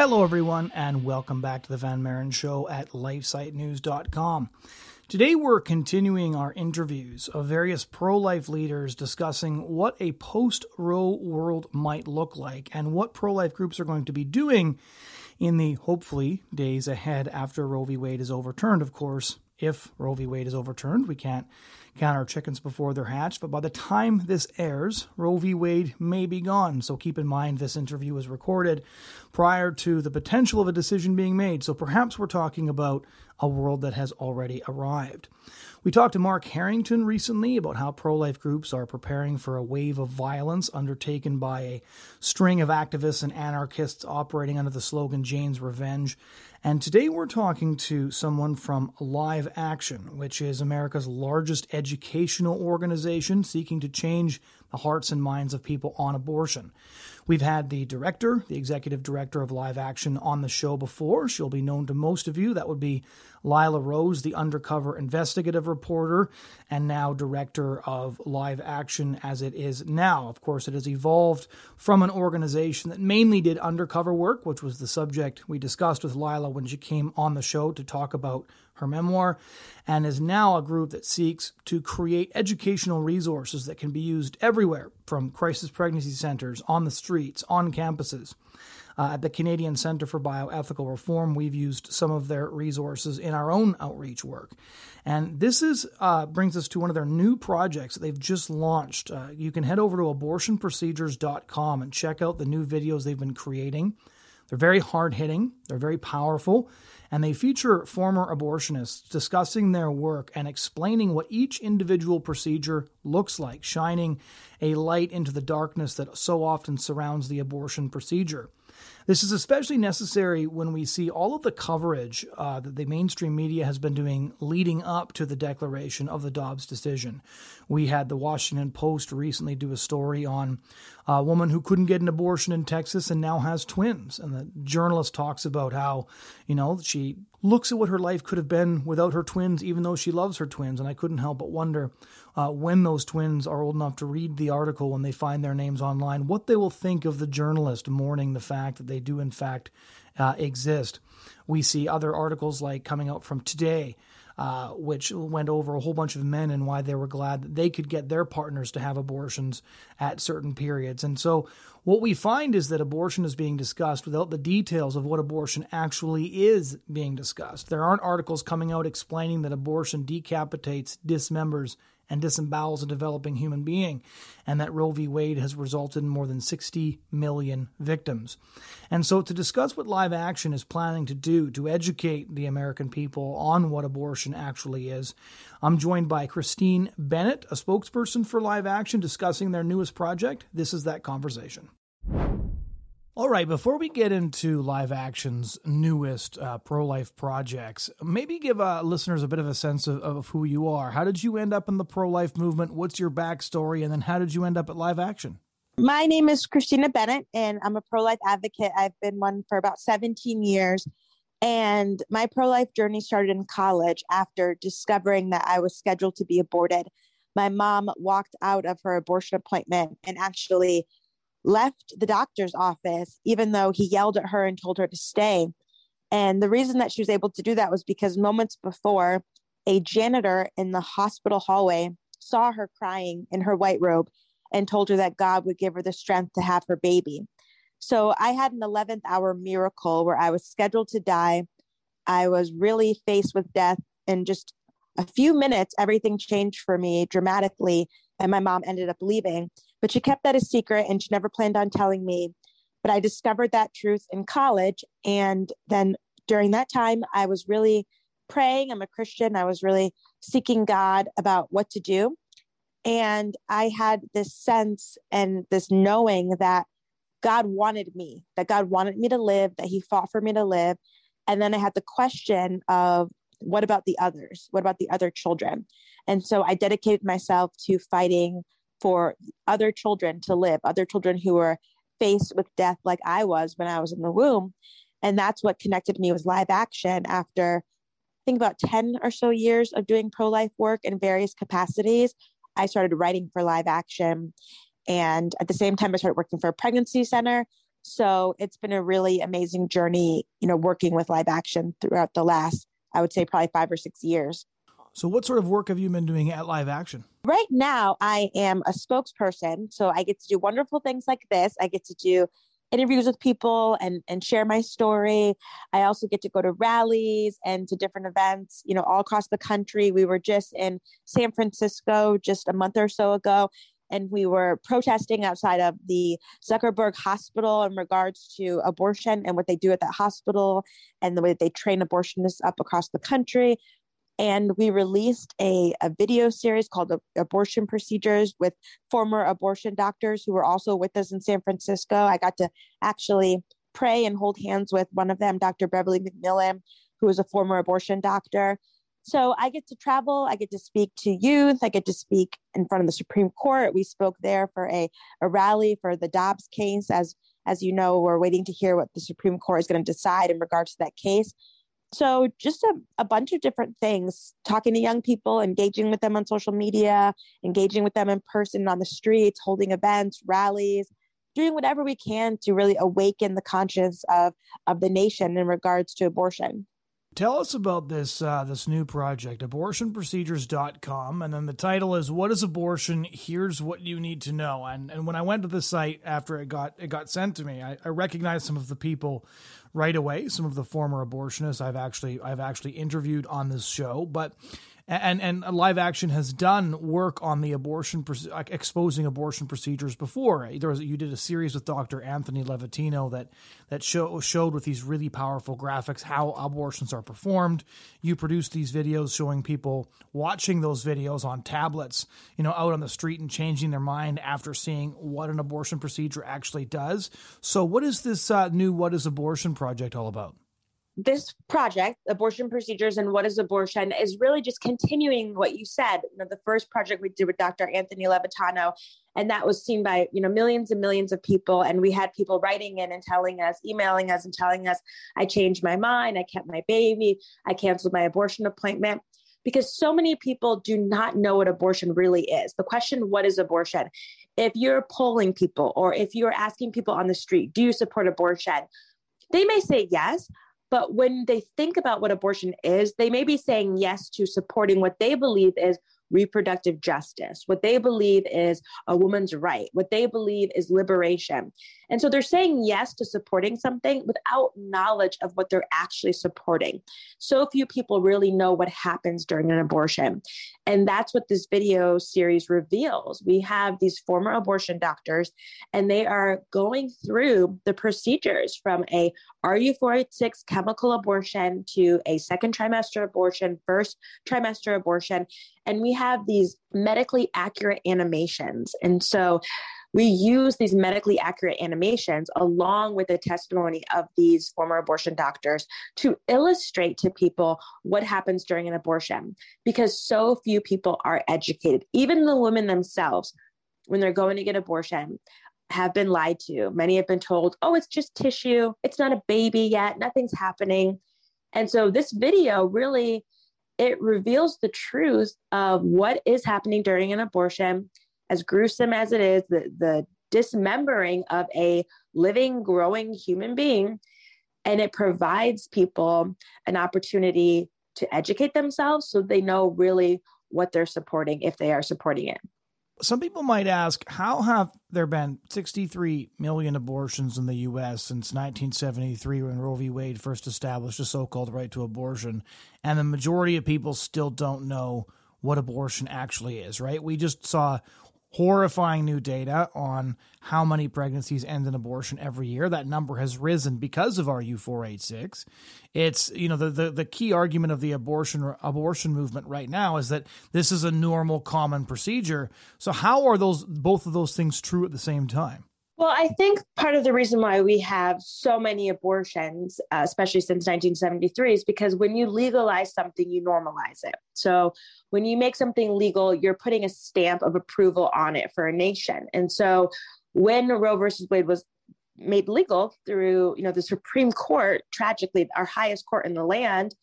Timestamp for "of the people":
388.56-389.26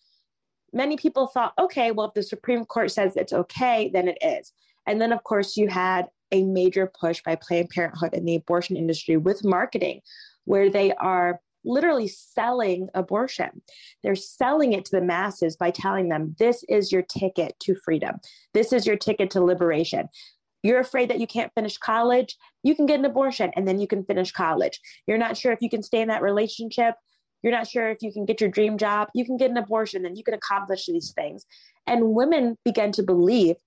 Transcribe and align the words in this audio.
many 0.71 0.95
people 0.95 1.27
thought, 1.27 1.51
okay, 1.59 1.91
well, 1.91 2.07
if 2.07 2.13
the 2.13 2.23
Supreme 2.23 2.63
Court 2.63 2.89
says 2.91 3.17
it's 3.17 3.33
okay, 3.33 3.91
then 3.93 4.07
it 4.07 4.17
is. 4.21 4.53
And 4.87 5.01
then, 5.01 5.11
of 5.11 5.21
course, 5.25 5.57
you 5.57 5.67
had 5.67 6.05
a 6.31 6.43
major 6.43 6.91
push 6.99 7.21
by 7.23 7.35
Planned 7.35 7.69
Parenthood 7.69 8.13
and 8.13 8.27
the 8.27 8.35
abortion 8.35 8.77
industry 8.77 9.17
with 9.17 9.43
marketing, 9.43 10.01
where 10.45 10.69
they 10.69 10.93
are 10.93 11.39
literally 11.65 12.07
selling 12.07 12.87
abortion. 12.93 13.61
They're 14.03 14.15
selling 14.15 14.73
it 14.73 14.85
to 14.85 14.91
the 14.91 15.01
masses 15.01 15.55
by 15.57 15.71
telling 15.71 16.09
them 16.09 16.35
this 16.39 16.63
is 16.69 16.91
your 16.91 17.01
ticket 17.01 17.55
to 17.61 17.75
freedom. 17.83 18.17
This 18.53 18.71
is 18.71 18.85
your 18.85 18.97
ticket 18.97 19.31
to 19.31 19.43
liberation. 19.43 20.07
You're 20.63 20.79
afraid 20.79 21.09
that 21.09 21.19
you 21.19 21.27
can't 21.27 21.51
finish 21.53 21.77
college, 21.77 22.35
you 22.63 22.75
can 22.75 22.85
get 22.85 22.99
an 22.99 23.05
abortion 23.05 23.51
and 23.55 23.67
then 23.67 23.79
you 23.79 23.87
can 23.87 24.03
finish 24.03 24.31
college. 24.31 24.79
You're 25.05 25.17
not 25.17 25.37
sure 25.37 25.51
if 25.51 25.61
you 25.61 25.69
can 25.69 25.83
stay 25.83 26.01
in 26.01 26.07
that 26.07 26.23
relationship, 26.23 26.95
you're 27.43 27.53
not 27.53 27.67
sure 27.67 27.89
if 27.89 28.01
you 28.01 28.11
can 28.11 28.25
get 28.25 28.41
your 28.41 28.49
dream 28.49 28.77
job, 28.77 29.09
you 29.13 29.25
can 29.25 29.37
get 29.37 29.51
an 29.51 29.57
abortion 29.57 30.05
and 30.05 30.17
you 30.17 30.23
can 30.23 30.33
accomplish 30.33 30.87
these 30.87 31.13
things. 31.13 31.45
And 31.85 32.15
women 32.15 32.57
began 32.65 32.91
to 32.93 33.03
believe 33.03 33.57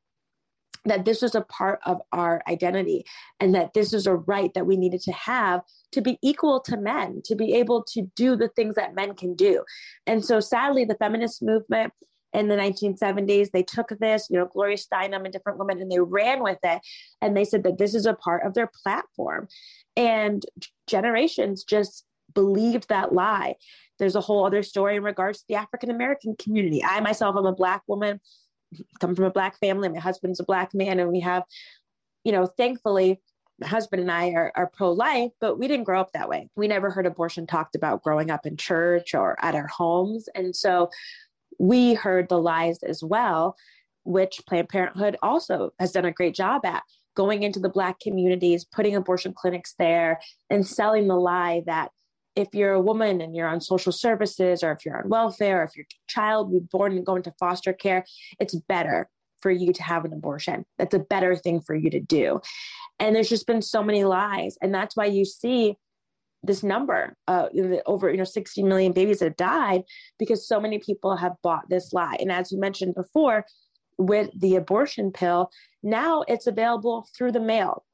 that 0.90 1.04
this 1.04 1.22
was 1.22 1.34
a 1.34 1.42
part 1.42 1.80
of 1.84 2.00
our 2.12 2.42
identity 2.48 3.04
and 3.40 3.54
that 3.54 3.74
this 3.74 3.92
is 3.92 4.06
a 4.06 4.14
right 4.14 4.52
that 4.54 4.66
we 4.66 4.76
needed 4.76 5.00
to 5.02 5.12
have 5.12 5.62
to 5.92 6.00
be 6.00 6.18
equal 6.22 6.60
to 6.60 6.76
men, 6.76 7.22
to 7.24 7.34
be 7.34 7.54
able 7.54 7.84
to 7.92 8.02
do 8.16 8.36
the 8.36 8.48
things 8.48 8.74
that 8.74 8.94
men 8.94 9.14
can 9.14 9.34
do. 9.34 9.64
And 10.06 10.24
so 10.24 10.40
sadly, 10.40 10.84
the 10.84 10.96
feminist 10.96 11.42
movement 11.42 11.92
in 12.32 12.48
the 12.48 12.56
1970s, 12.56 13.50
they 13.50 13.62
took 13.62 13.88
this, 14.00 14.28
you 14.30 14.38
know, 14.38 14.46
Gloria 14.46 14.76
Steinem 14.76 15.24
and 15.24 15.32
different 15.32 15.58
women, 15.58 15.80
and 15.80 15.90
they 15.90 15.98
ran 15.98 16.42
with 16.42 16.58
it. 16.62 16.80
And 17.22 17.36
they 17.36 17.44
said 17.44 17.62
that 17.64 17.78
this 17.78 17.94
is 17.94 18.06
a 18.06 18.14
part 18.14 18.46
of 18.46 18.54
their 18.54 18.70
platform. 18.82 19.48
And 19.96 20.44
generations 20.86 21.64
just 21.64 22.04
believed 22.34 22.88
that 22.88 23.14
lie. 23.14 23.54
There's 23.98 24.14
a 24.14 24.20
whole 24.20 24.44
other 24.44 24.62
story 24.62 24.96
in 24.96 25.02
regards 25.02 25.38
to 25.38 25.44
the 25.48 25.54
African 25.56 25.90
American 25.90 26.36
community. 26.36 26.84
I 26.84 27.00
myself 27.00 27.36
am 27.36 27.46
a 27.46 27.54
Black 27.54 27.82
woman 27.88 28.20
come 29.00 29.14
from 29.14 29.24
a 29.24 29.30
black 29.30 29.58
family. 29.58 29.88
My 29.88 29.98
husband's 29.98 30.40
a 30.40 30.44
black 30.44 30.74
man, 30.74 30.98
and 30.98 31.10
we 31.10 31.20
have, 31.20 31.44
you 32.24 32.32
know, 32.32 32.46
thankfully, 32.46 33.20
my 33.60 33.66
husband 33.66 34.02
and 34.02 34.10
I 34.10 34.30
are, 34.30 34.52
are 34.54 34.70
pro 34.72 34.92
life, 34.92 35.32
but 35.40 35.58
we 35.58 35.66
didn't 35.66 35.84
grow 35.84 36.00
up 36.00 36.12
that 36.12 36.28
way. 36.28 36.48
We 36.56 36.68
never 36.68 36.90
heard 36.90 37.06
abortion 37.06 37.46
talked 37.46 37.74
about 37.74 38.02
growing 38.02 38.30
up 38.30 38.46
in 38.46 38.56
church 38.56 39.14
or 39.14 39.36
at 39.44 39.54
our 39.54 39.66
homes. 39.66 40.28
And 40.34 40.54
so 40.54 40.90
we 41.58 41.94
heard 41.94 42.28
the 42.28 42.38
lies 42.38 42.82
as 42.84 43.02
well, 43.02 43.56
which 44.04 44.40
Planned 44.46 44.68
Parenthood 44.68 45.16
also 45.22 45.70
has 45.80 45.92
done 45.92 46.04
a 46.04 46.12
great 46.12 46.34
job 46.34 46.64
at 46.64 46.84
going 47.16 47.42
into 47.42 47.58
the 47.58 47.68
Black 47.68 47.98
communities, 47.98 48.64
putting 48.64 48.94
abortion 48.94 49.34
clinics 49.36 49.74
there, 49.76 50.20
and 50.50 50.64
selling 50.64 51.08
the 51.08 51.16
lie 51.16 51.62
that 51.66 51.90
if 52.38 52.48
you're 52.52 52.72
a 52.72 52.80
woman 52.80 53.20
and 53.20 53.34
you're 53.34 53.48
on 53.48 53.60
social 53.60 53.92
services 53.92 54.62
or 54.62 54.72
if 54.72 54.84
you're 54.84 55.02
on 55.02 55.08
welfare 55.08 55.60
or 55.60 55.64
if 55.64 55.76
your 55.76 55.86
child 56.06 56.52
was 56.52 56.62
born 56.70 56.92
and 56.92 57.04
go 57.04 57.16
into 57.16 57.32
foster 57.38 57.72
care 57.72 58.04
it's 58.40 58.54
better 58.68 59.08
for 59.40 59.50
you 59.50 59.72
to 59.72 59.82
have 59.82 60.04
an 60.04 60.12
abortion. 60.12 60.64
That's 60.78 60.94
a 60.94 60.98
better 60.98 61.36
thing 61.36 61.60
for 61.60 61.74
you 61.74 61.90
to 61.90 62.00
do. 62.00 62.40
And 62.98 63.14
there's 63.14 63.28
just 63.28 63.46
been 63.46 63.62
so 63.62 63.82
many 63.82 64.04
lies. 64.04 64.56
And 64.60 64.74
that's 64.74 64.96
why 64.96 65.06
you 65.06 65.24
see 65.24 65.76
this 66.44 66.62
number 66.62 67.16
uh, 67.26 67.48
over 67.86 68.10
you 68.10 68.16
know 68.16 68.24
60 68.24 68.62
million 68.62 68.92
babies 68.92 69.20
have 69.20 69.36
died 69.36 69.82
because 70.20 70.46
so 70.46 70.60
many 70.60 70.78
people 70.78 71.16
have 71.16 71.32
bought 71.42 71.68
this 71.68 71.92
lie. 71.92 72.16
And 72.20 72.30
as 72.30 72.52
you 72.52 72.60
mentioned 72.60 72.94
before 72.94 73.44
with 73.98 74.30
the 74.38 74.54
abortion 74.54 75.10
pill 75.10 75.50
now 75.82 76.22
it's 76.28 76.46
available 76.46 77.08
through 77.16 77.32
the 77.32 77.40
mail 77.40 77.84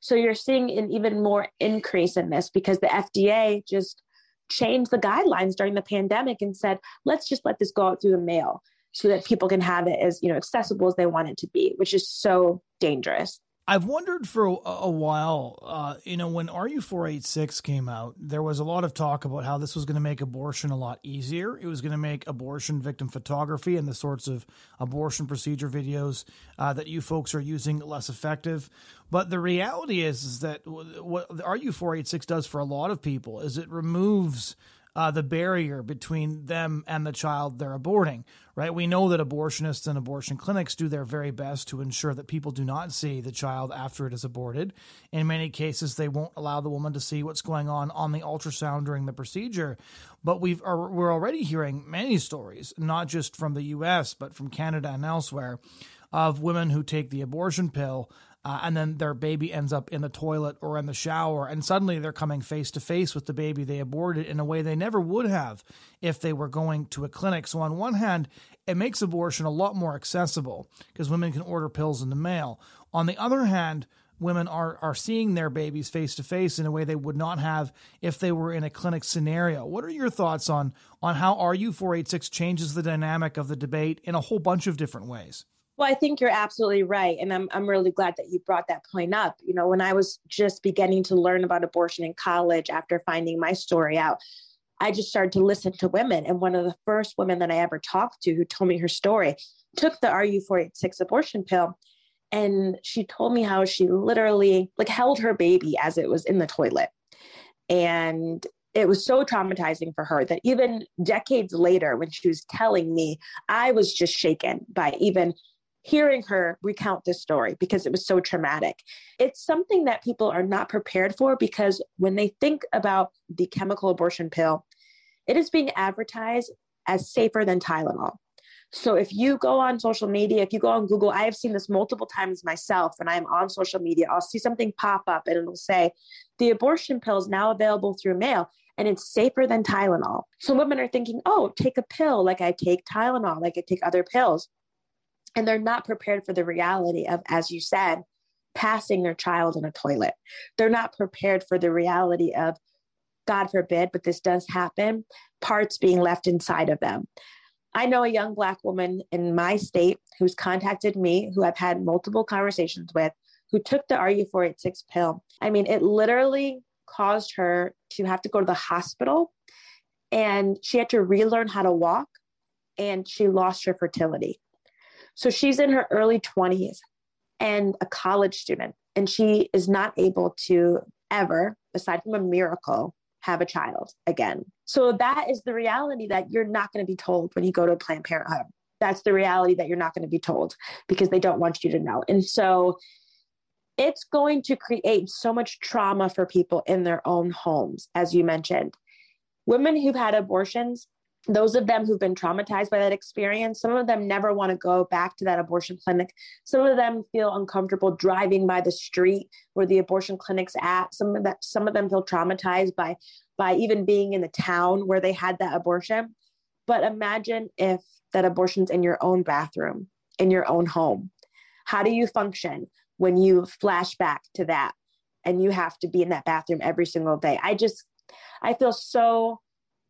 so 0.00 0.14
you're 0.14 0.34
seeing 0.34 0.70
an 0.78 0.90
even 0.92 1.22
more 1.22 1.48
increase 1.60 2.16
in 2.16 2.30
this 2.30 2.50
because 2.50 2.78
the 2.78 2.86
FDA 2.86 3.66
just 3.66 4.02
changed 4.50 4.90
the 4.90 4.98
guidelines 4.98 5.54
during 5.54 5.74
the 5.74 5.82
pandemic 5.82 6.38
and 6.40 6.56
said, 6.56 6.78
let's 7.04 7.28
just 7.28 7.44
let 7.44 7.58
this 7.58 7.72
go 7.72 7.88
out 7.88 8.00
through 8.00 8.12
the 8.12 8.18
mail 8.18 8.62
so 8.92 9.08
that 9.08 9.24
people 9.24 9.48
can 9.48 9.60
have 9.60 9.86
it 9.86 9.98
as 10.00 10.18
you 10.22 10.28
know 10.28 10.36
accessible 10.36 10.88
as 10.88 10.96
they 10.96 11.06
want 11.06 11.28
it 11.28 11.36
to 11.38 11.46
be, 11.48 11.74
which 11.76 11.94
is 11.94 12.08
so 12.08 12.62
dangerous. 12.80 13.40
I've 13.70 13.84
wondered 13.84 14.26
for 14.26 14.46
a, 14.46 14.56
a 14.64 14.90
while, 14.90 15.58
uh, 15.62 15.94
you 16.04 16.16
know, 16.16 16.28
when 16.28 16.48
RU486 16.48 17.62
came 17.62 17.86
out, 17.86 18.14
there 18.18 18.42
was 18.42 18.60
a 18.60 18.64
lot 18.64 18.82
of 18.82 18.94
talk 18.94 19.26
about 19.26 19.44
how 19.44 19.58
this 19.58 19.74
was 19.74 19.84
going 19.84 19.96
to 19.96 20.00
make 20.00 20.22
abortion 20.22 20.70
a 20.70 20.76
lot 20.76 21.00
easier. 21.02 21.54
It 21.58 21.66
was 21.66 21.82
going 21.82 21.92
to 21.92 21.98
make 21.98 22.26
abortion 22.26 22.80
victim 22.80 23.08
photography 23.08 23.76
and 23.76 23.86
the 23.86 23.92
sorts 23.92 24.26
of 24.26 24.46
abortion 24.80 25.26
procedure 25.26 25.68
videos 25.68 26.24
uh, 26.58 26.72
that 26.72 26.86
you 26.86 27.02
folks 27.02 27.34
are 27.34 27.40
using 27.40 27.78
less 27.80 28.08
effective. 28.08 28.70
But 29.10 29.28
the 29.28 29.38
reality 29.38 30.00
is, 30.00 30.24
is 30.24 30.40
that 30.40 30.66
what 30.66 31.28
RU486 31.28 32.24
does 32.24 32.46
for 32.46 32.60
a 32.60 32.64
lot 32.64 32.90
of 32.90 33.02
people 33.02 33.40
is 33.40 33.58
it 33.58 33.68
removes 33.68 34.56
uh, 34.96 35.10
the 35.10 35.22
barrier 35.22 35.82
between 35.82 36.46
them 36.46 36.84
and 36.86 37.06
the 37.06 37.12
child 37.12 37.58
they're 37.58 37.78
aborting, 37.78 38.24
right? 38.54 38.74
We 38.74 38.86
know 38.86 39.08
that 39.08 39.20
abortionists 39.20 39.86
and 39.86 39.96
abortion 39.96 40.36
clinics 40.36 40.74
do 40.74 40.88
their 40.88 41.04
very 41.04 41.30
best 41.30 41.68
to 41.68 41.80
ensure 41.80 42.14
that 42.14 42.26
people 42.26 42.50
do 42.50 42.64
not 42.64 42.92
see 42.92 43.20
the 43.20 43.32
child 43.32 43.72
after 43.72 44.06
it 44.06 44.12
is 44.12 44.24
aborted. 44.24 44.72
In 45.12 45.26
many 45.26 45.50
cases, 45.50 45.94
they 45.94 46.08
won't 46.08 46.32
allow 46.36 46.60
the 46.60 46.70
woman 46.70 46.92
to 46.94 47.00
see 47.00 47.22
what's 47.22 47.42
going 47.42 47.68
on 47.68 47.90
on 47.92 48.12
the 48.12 48.20
ultrasound 48.20 48.84
during 48.84 49.06
the 49.06 49.12
procedure. 49.12 49.78
But 50.24 50.40
we've 50.40 50.62
are, 50.64 50.88
we're 50.90 51.12
already 51.12 51.42
hearing 51.42 51.84
many 51.88 52.18
stories, 52.18 52.72
not 52.76 53.08
just 53.08 53.36
from 53.36 53.54
the 53.54 53.62
U.S. 53.62 54.14
but 54.14 54.34
from 54.34 54.48
Canada 54.48 54.90
and 54.92 55.04
elsewhere, 55.04 55.58
of 56.12 56.40
women 56.40 56.70
who 56.70 56.82
take 56.82 57.10
the 57.10 57.20
abortion 57.20 57.70
pill 57.70 58.10
uh, 58.48 58.60
and 58.62 58.74
then 58.74 58.96
their 58.96 59.12
baby 59.12 59.52
ends 59.52 59.74
up 59.74 59.92
in 59.92 60.00
the 60.00 60.08
toilet 60.08 60.56
or 60.62 60.78
in 60.78 60.86
the 60.86 60.94
shower, 60.94 61.46
and 61.46 61.62
suddenly 61.62 61.98
they're 61.98 62.14
coming 62.14 62.40
face 62.40 62.70
to 62.70 62.80
face 62.80 63.14
with 63.14 63.26
the 63.26 63.34
baby 63.34 63.62
they 63.62 63.78
aborted 63.78 64.24
in 64.24 64.40
a 64.40 64.44
way 64.44 64.62
they 64.62 64.74
never 64.74 64.98
would 64.98 65.26
have 65.26 65.62
if 66.00 66.18
they 66.18 66.32
were 66.32 66.48
going 66.48 66.86
to 66.86 67.04
a 67.04 67.10
clinic. 67.10 67.46
So, 67.46 67.60
on 67.60 67.76
one 67.76 67.92
hand, 67.92 68.26
it 68.66 68.78
makes 68.78 69.02
abortion 69.02 69.44
a 69.44 69.50
lot 69.50 69.76
more 69.76 69.94
accessible 69.94 70.66
because 70.90 71.10
women 71.10 71.30
can 71.30 71.42
order 71.42 71.68
pills 71.68 72.00
in 72.00 72.08
the 72.08 72.16
mail. 72.16 72.58
On 72.94 73.04
the 73.04 73.18
other 73.18 73.44
hand, 73.44 73.86
women 74.18 74.48
are 74.48 74.78
are 74.80 74.94
seeing 74.94 75.34
their 75.34 75.50
babies 75.50 75.90
face 75.90 76.14
to 76.14 76.22
face 76.22 76.58
in 76.58 76.64
a 76.64 76.70
way 76.70 76.84
they 76.84 76.96
would 76.96 77.18
not 77.18 77.38
have 77.38 77.70
if 78.00 78.18
they 78.18 78.32
were 78.32 78.54
in 78.54 78.64
a 78.64 78.70
clinic 78.70 79.04
scenario. 79.04 79.66
What 79.66 79.84
are 79.84 79.90
your 79.90 80.08
thoughts 80.08 80.48
on 80.48 80.72
on 81.02 81.16
how 81.16 81.38
RU 81.38 81.70
486 81.70 82.30
changes 82.30 82.72
the 82.72 82.82
dynamic 82.82 83.36
of 83.36 83.48
the 83.48 83.56
debate 83.56 84.00
in 84.04 84.14
a 84.14 84.22
whole 84.22 84.38
bunch 84.38 84.66
of 84.66 84.78
different 84.78 85.06
ways? 85.06 85.44
Well, 85.78 85.88
I 85.88 85.94
think 85.94 86.20
you're 86.20 86.28
absolutely 86.28 86.82
right. 86.82 87.16
And 87.20 87.32
I'm, 87.32 87.48
I'm 87.52 87.68
really 87.68 87.92
glad 87.92 88.14
that 88.16 88.30
you 88.30 88.40
brought 88.40 88.66
that 88.66 88.84
point 88.90 89.14
up. 89.14 89.36
You 89.40 89.54
know, 89.54 89.68
when 89.68 89.80
I 89.80 89.92
was 89.92 90.18
just 90.26 90.60
beginning 90.64 91.04
to 91.04 91.14
learn 91.14 91.44
about 91.44 91.62
abortion 91.62 92.04
in 92.04 92.14
college 92.14 92.68
after 92.68 93.00
finding 93.06 93.38
my 93.38 93.52
story 93.52 93.96
out, 93.96 94.18
I 94.80 94.90
just 94.90 95.08
started 95.08 95.32
to 95.32 95.44
listen 95.44 95.72
to 95.78 95.88
women. 95.88 96.26
And 96.26 96.40
one 96.40 96.56
of 96.56 96.64
the 96.64 96.74
first 96.84 97.14
women 97.16 97.38
that 97.38 97.52
I 97.52 97.58
ever 97.58 97.78
talked 97.78 98.22
to 98.22 98.34
who 98.34 98.44
told 98.44 98.68
me 98.68 98.78
her 98.78 98.88
story 98.88 99.36
took 99.76 100.00
the 100.00 100.08
RU486 100.08 101.00
abortion 101.00 101.44
pill. 101.44 101.78
And 102.32 102.76
she 102.82 103.04
told 103.04 103.32
me 103.32 103.44
how 103.44 103.64
she 103.64 103.86
literally 103.86 104.72
like 104.78 104.88
held 104.88 105.20
her 105.20 105.32
baby 105.32 105.76
as 105.80 105.96
it 105.96 106.08
was 106.08 106.24
in 106.24 106.38
the 106.38 106.46
toilet. 106.46 106.88
And 107.68 108.44
it 108.74 108.88
was 108.88 109.04
so 109.04 109.24
traumatizing 109.24 109.94
for 109.94 110.04
her 110.04 110.24
that 110.24 110.40
even 110.42 110.84
decades 111.04 111.54
later, 111.54 111.96
when 111.96 112.10
she 112.10 112.28
was 112.28 112.44
telling 112.50 112.94
me, 112.94 113.18
I 113.48 113.70
was 113.70 113.94
just 113.94 114.12
shaken 114.12 114.66
by 114.68 114.96
even 115.00 115.34
hearing 115.82 116.22
her 116.24 116.58
recount 116.62 117.04
this 117.04 117.22
story 117.22 117.56
because 117.58 117.86
it 117.86 117.92
was 117.92 118.06
so 118.06 118.20
traumatic. 118.20 118.82
It's 119.18 119.44
something 119.44 119.84
that 119.84 120.02
people 120.02 120.28
are 120.30 120.42
not 120.42 120.68
prepared 120.68 121.16
for 121.16 121.36
because 121.36 121.82
when 121.96 122.16
they 122.16 122.34
think 122.40 122.62
about 122.72 123.12
the 123.34 123.46
chemical 123.46 123.88
abortion 123.88 124.30
pill, 124.30 124.64
it 125.26 125.36
is 125.36 125.50
being 125.50 125.70
advertised 125.70 126.52
as 126.86 127.10
safer 127.12 127.44
than 127.44 127.60
Tylenol. 127.60 128.16
So 128.72 128.96
if 128.96 129.14
you 129.14 129.38
go 129.38 129.58
on 129.58 129.80
social 129.80 130.08
media, 130.08 130.42
if 130.42 130.52
you 130.52 130.58
go 130.58 130.68
on 130.68 130.86
Google, 130.86 131.10
I 131.10 131.22
have 131.22 131.34
seen 131.34 131.52
this 131.52 131.70
multiple 131.70 132.06
times 132.06 132.44
myself 132.44 132.94
when 132.98 133.08
I'm 133.08 133.24
on 133.26 133.48
social 133.48 133.80
media. 133.80 134.06
I'll 134.10 134.20
see 134.20 134.38
something 134.38 134.72
pop 134.76 135.04
up 135.06 135.22
and 135.26 135.38
it'll 135.38 135.56
say, 135.56 135.90
the 136.38 136.50
abortion 136.50 137.00
pill 137.00 137.16
is 137.16 137.28
now 137.28 137.50
available 137.50 137.96
through 138.00 138.18
mail 138.18 138.50
and 138.76 138.86
it's 138.86 139.12
safer 139.12 139.46
than 139.46 139.62
Tylenol. 139.62 140.24
So 140.38 140.54
women 140.54 140.78
are 140.80 140.88
thinking, 140.88 141.20
oh, 141.24 141.52
take 141.56 141.78
a 141.78 141.82
pill 141.82 142.22
like 142.22 142.42
I 142.42 142.52
take 142.52 142.84
Tylenol, 142.84 143.40
like 143.40 143.54
I 143.56 143.62
take 143.66 143.80
other 143.82 144.04
pills 144.04 144.48
and 145.36 145.46
they're 145.46 145.58
not 145.58 145.84
prepared 145.84 146.24
for 146.24 146.32
the 146.32 146.44
reality 146.44 147.06
of 147.06 147.20
as 147.28 147.50
you 147.50 147.60
said 147.60 148.02
passing 148.54 149.02
their 149.02 149.14
child 149.14 149.56
in 149.56 149.64
a 149.64 149.70
toilet. 149.70 150.14
They're 150.56 150.68
not 150.68 150.96
prepared 150.96 151.44
for 151.48 151.58
the 151.58 151.70
reality 151.70 152.32
of 152.34 152.56
god 153.26 153.50
forbid 153.50 153.90
but 153.92 154.02
this 154.04 154.20
does 154.20 154.46
happen 154.48 155.04
parts 155.42 155.76
being 155.78 156.00
left 156.00 156.26
inside 156.26 156.70
of 156.70 156.80
them. 156.80 157.06
I 157.74 157.86
know 157.86 158.02
a 158.02 158.08
young 158.08 158.34
black 158.34 158.58
woman 158.64 159.02
in 159.12 159.34
my 159.34 159.56
state 159.56 159.98
who's 160.18 160.34
contacted 160.34 160.96
me 160.96 161.30
who 161.34 161.44
i've 161.44 161.58
had 161.58 161.84
multiple 161.84 162.24
conversations 162.24 162.90
with 162.94 163.12
who 163.50 163.60
took 163.60 163.86
the 163.88 163.94
ru486 163.96 164.84
pill. 164.90 165.22
I 165.40 165.50
mean 165.50 165.66
it 165.66 165.82
literally 165.82 166.60
caused 166.86 167.34
her 167.36 167.74
to 167.90 168.04
have 168.04 168.22
to 168.22 168.28
go 168.28 168.40
to 168.40 168.46
the 168.46 168.54
hospital 168.54 169.32
and 170.10 170.56
she 170.62 170.78
had 170.78 170.88
to 170.90 171.02
relearn 171.02 171.48
how 171.48 171.62
to 171.62 171.72
walk 171.72 172.08
and 172.78 173.06
she 173.06 173.28
lost 173.28 173.66
her 173.66 173.74
fertility 173.74 174.40
so 175.18 175.30
she's 175.30 175.58
in 175.58 175.70
her 175.70 175.84
early 175.90 176.20
20s 176.20 176.78
and 177.40 177.74
a 177.80 177.86
college 177.86 178.36
student, 178.36 178.76
and 178.94 179.10
she 179.10 179.50
is 179.52 179.68
not 179.68 179.92
able 179.96 180.36
to 180.46 180.78
ever, 181.10 181.56
aside 181.74 182.02
from 182.04 182.14
a 182.14 182.20
miracle, 182.20 182.94
have 183.22 183.40
a 183.40 183.44
child 183.44 183.90
again. 184.06 184.44
So 184.64 184.92
that 184.92 185.26
is 185.28 185.42
the 185.42 185.54
reality 185.54 186.06
that 186.06 186.30
you're 186.30 186.44
not 186.44 186.72
going 186.72 186.86
to 186.86 186.88
be 186.88 186.94
told 186.94 187.34
when 187.34 187.44
you 187.44 187.50
go 187.50 187.66
to 187.66 187.74
Planned 187.74 188.04
Parenthood. 188.04 188.46
That's 188.78 189.02
the 189.02 189.12
reality 189.12 189.56
that 189.56 189.66
you're 189.66 189.76
not 189.76 189.92
going 189.92 190.02
to 190.02 190.08
be 190.08 190.20
told 190.20 190.54
because 190.86 191.08
they 191.08 191.18
don't 191.18 191.40
want 191.40 191.64
you 191.64 191.72
to 191.72 191.80
know. 191.80 192.04
And 192.08 192.24
so 192.24 192.78
it's 193.76 194.04
going 194.04 194.42
to 194.42 194.54
create 194.54 195.08
so 195.08 195.32
much 195.32 195.58
trauma 195.58 196.10
for 196.10 196.26
people 196.26 196.62
in 196.68 196.84
their 196.84 197.04
own 197.04 197.30
homes, 197.30 197.88
as 197.96 198.14
you 198.14 198.22
mentioned. 198.22 198.74
Women 199.46 199.76
who've 199.76 199.96
had 199.96 200.14
abortions, 200.14 200.86
those 201.26 201.54
of 201.54 201.66
them 201.66 201.84
who've 201.84 201.98
been 201.98 202.14
traumatized 202.14 202.70
by 202.70 202.78
that 202.78 202.92
experience, 202.92 203.60
some 203.60 203.74
of 203.74 203.86
them 203.86 204.06
never 204.06 204.32
want 204.32 204.50
to 204.50 204.56
go 204.56 204.84
back 204.84 205.16
to 205.16 205.24
that 205.24 205.38
abortion 205.38 205.78
clinic. 205.82 206.14
Some 206.44 206.64
of 206.64 206.76
them 206.76 207.04
feel 207.12 207.34
uncomfortable 207.34 207.90
driving 207.96 208.46
by 208.46 208.60
the 208.60 208.72
street 208.72 209.28
where 209.54 209.66
the 209.66 209.78
abortion 209.78 210.16
clinic's 210.16 210.54
at. 210.62 210.94
Some 210.94 211.16
of 211.16 211.24
that, 211.24 211.42
some 211.42 211.68
of 211.68 211.74
them 211.74 211.90
feel 211.90 212.04
traumatized 212.04 212.74
by 212.76 212.96
by 213.36 213.54
even 213.54 213.84
being 213.84 214.14
in 214.14 214.20
the 214.20 214.28
town 214.28 214.86
where 214.86 215.00
they 215.00 215.12
had 215.12 215.38
that 215.38 215.54
abortion. 215.54 216.14
But 216.66 216.82
imagine 216.84 217.48
if 217.56 217.80
that 218.12 218.24
abortion's 218.24 218.70
in 218.70 218.82
your 218.82 218.98
own 219.00 219.22
bathroom, 219.22 219.88
in 220.18 220.30
your 220.30 220.48
own 220.48 220.66
home. 220.66 221.10
How 221.66 221.82
do 221.82 221.90
you 221.90 222.06
function? 222.06 222.68
when 222.98 223.16
you 223.16 223.46
flash 223.46 223.96
back 223.96 224.22
to 224.34 224.44
that 224.44 224.72
and 225.24 225.42
you 225.42 225.50
have 225.50 225.78
to 225.78 225.88
be 225.88 226.02
in 226.02 226.10
that 226.10 226.24
bathroom 226.24 226.60
every 226.62 226.86
single 226.86 227.16
day. 227.16 227.40
I 227.42 227.54
just, 227.54 227.84
I 228.42 228.54
feel 228.54 228.72
so 228.72 229.40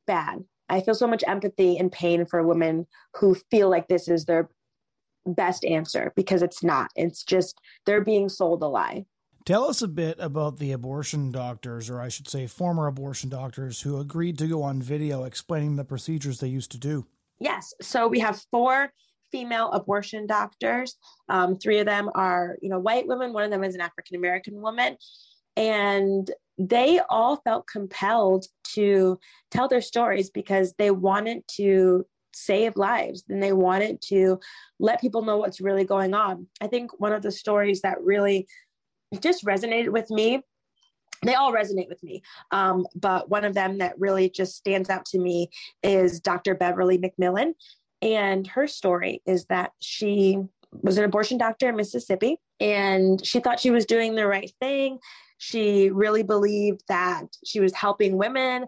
bad. 0.06 0.44
I 0.68 0.80
feel 0.80 0.94
so 0.94 1.06
much 1.06 1.24
empathy 1.26 1.78
and 1.78 1.90
pain 1.90 2.26
for 2.26 2.46
women 2.46 2.86
who 3.14 3.36
feel 3.50 3.70
like 3.70 3.88
this 3.88 4.08
is 4.08 4.24
their 4.24 4.50
best 5.26 5.64
answer 5.64 6.12
because 6.16 6.42
it's 6.42 6.62
not. 6.62 6.90
It's 6.96 7.22
just 7.22 7.60
they're 7.86 8.04
being 8.04 8.28
sold 8.28 8.62
a 8.62 8.66
lie. 8.66 9.06
Tell 9.44 9.64
us 9.64 9.80
a 9.80 9.88
bit 9.88 10.16
about 10.20 10.58
the 10.58 10.72
abortion 10.72 11.32
doctors, 11.32 11.88
or 11.88 12.02
I 12.02 12.08
should 12.08 12.28
say, 12.28 12.46
former 12.46 12.86
abortion 12.86 13.30
doctors 13.30 13.80
who 13.80 13.98
agreed 13.98 14.36
to 14.38 14.46
go 14.46 14.62
on 14.62 14.82
video 14.82 15.24
explaining 15.24 15.76
the 15.76 15.84
procedures 15.84 16.38
they 16.38 16.48
used 16.48 16.70
to 16.72 16.78
do. 16.78 17.06
Yes. 17.40 17.72
So 17.80 18.08
we 18.08 18.20
have 18.20 18.44
four 18.50 18.92
female 19.32 19.70
abortion 19.70 20.26
doctors. 20.26 20.96
Um, 21.28 21.56
three 21.56 21.78
of 21.78 21.86
them 21.86 22.10
are, 22.14 22.56
you 22.60 22.68
know, 22.68 22.78
white 22.78 23.06
women. 23.06 23.32
One 23.32 23.44
of 23.44 23.50
them 23.50 23.64
is 23.64 23.74
an 23.74 23.80
African 23.80 24.16
American 24.16 24.60
woman, 24.60 24.96
and 25.58 26.30
they 26.56 27.00
all 27.10 27.36
felt 27.36 27.66
compelled 27.66 28.46
to 28.74 29.18
tell 29.50 29.68
their 29.68 29.80
stories 29.80 30.30
because 30.30 30.72
they 30.78 30.90
wanted 30.90 31.42
to 31.48 32.06
save 32.32 32.76
lives 32.76 33.24
and 33.28 33.42
they 33.42 33.52
wanted 33.52 34.00
to 34.00 34.38
let 34.78 35.00
people 35.00 35.22
know 35.22 35.36
what's 35.36 35.60
really 35.60 35.84
going 35.84 36.14
on. 36.14 36.46
I 36.60 36.68
think 36.68 37.00
one 37.00 37.12
of 37.12 37.22
the 37.22 37.32
stories 37.32 37.82
that 37.82 38.00
really 38.00 38.46
just 39.20 39.44
resonated 39.44 39.90
with 39.90 40.10
me 40.10 40.42
they 41.22 41.34
all 41.34 41.52
resonate 41.52 41.88
with 41.88 42.00
me. 42.04 42.22
Um, 42.52 42.86
but 42.94 43.28
one 43.28 43.44
of 43.44 43.52
them 43.52 43.78
that 43.78 43.98
really 43.98 44.30
just 44.30 44.56
stands 44.56 44.88
out 44.88 45.04
to 45.06 45.18
me 45.18 45.50
is 45.82 46.20
Dr. 46.20 46.54
Beverly 46.54 46.96
McMillan. 46.96 47.54
And 48.02 48.46
her 48.46 48.68
story 48.68 49.20
is 49.26 49.44
that 49.46 49.72
she 49.80 50.38
was 50.70 50.96
an 50.96 51.02
abortion 51.02 51.36
doctor 51.36 51.70
in 51.70 51.74
Mississippi 51.74 52.38
and 52.60 53.24
she 53.26 53.40
thought 53.40 53.58
she 53.58 53.72
was 53.72 53.84
doing 53.84 54.14
the 54.14 54.28
right 54.28 54.52
thing. 54.60 55.00
She 55.38 55.90
really 55.90 56.22
believed 56.22 56.82
that 56.88 57.26
she 57.44 57.60
was 57.60 57.74
helping 57.74 58.16
women. 58.16 58.66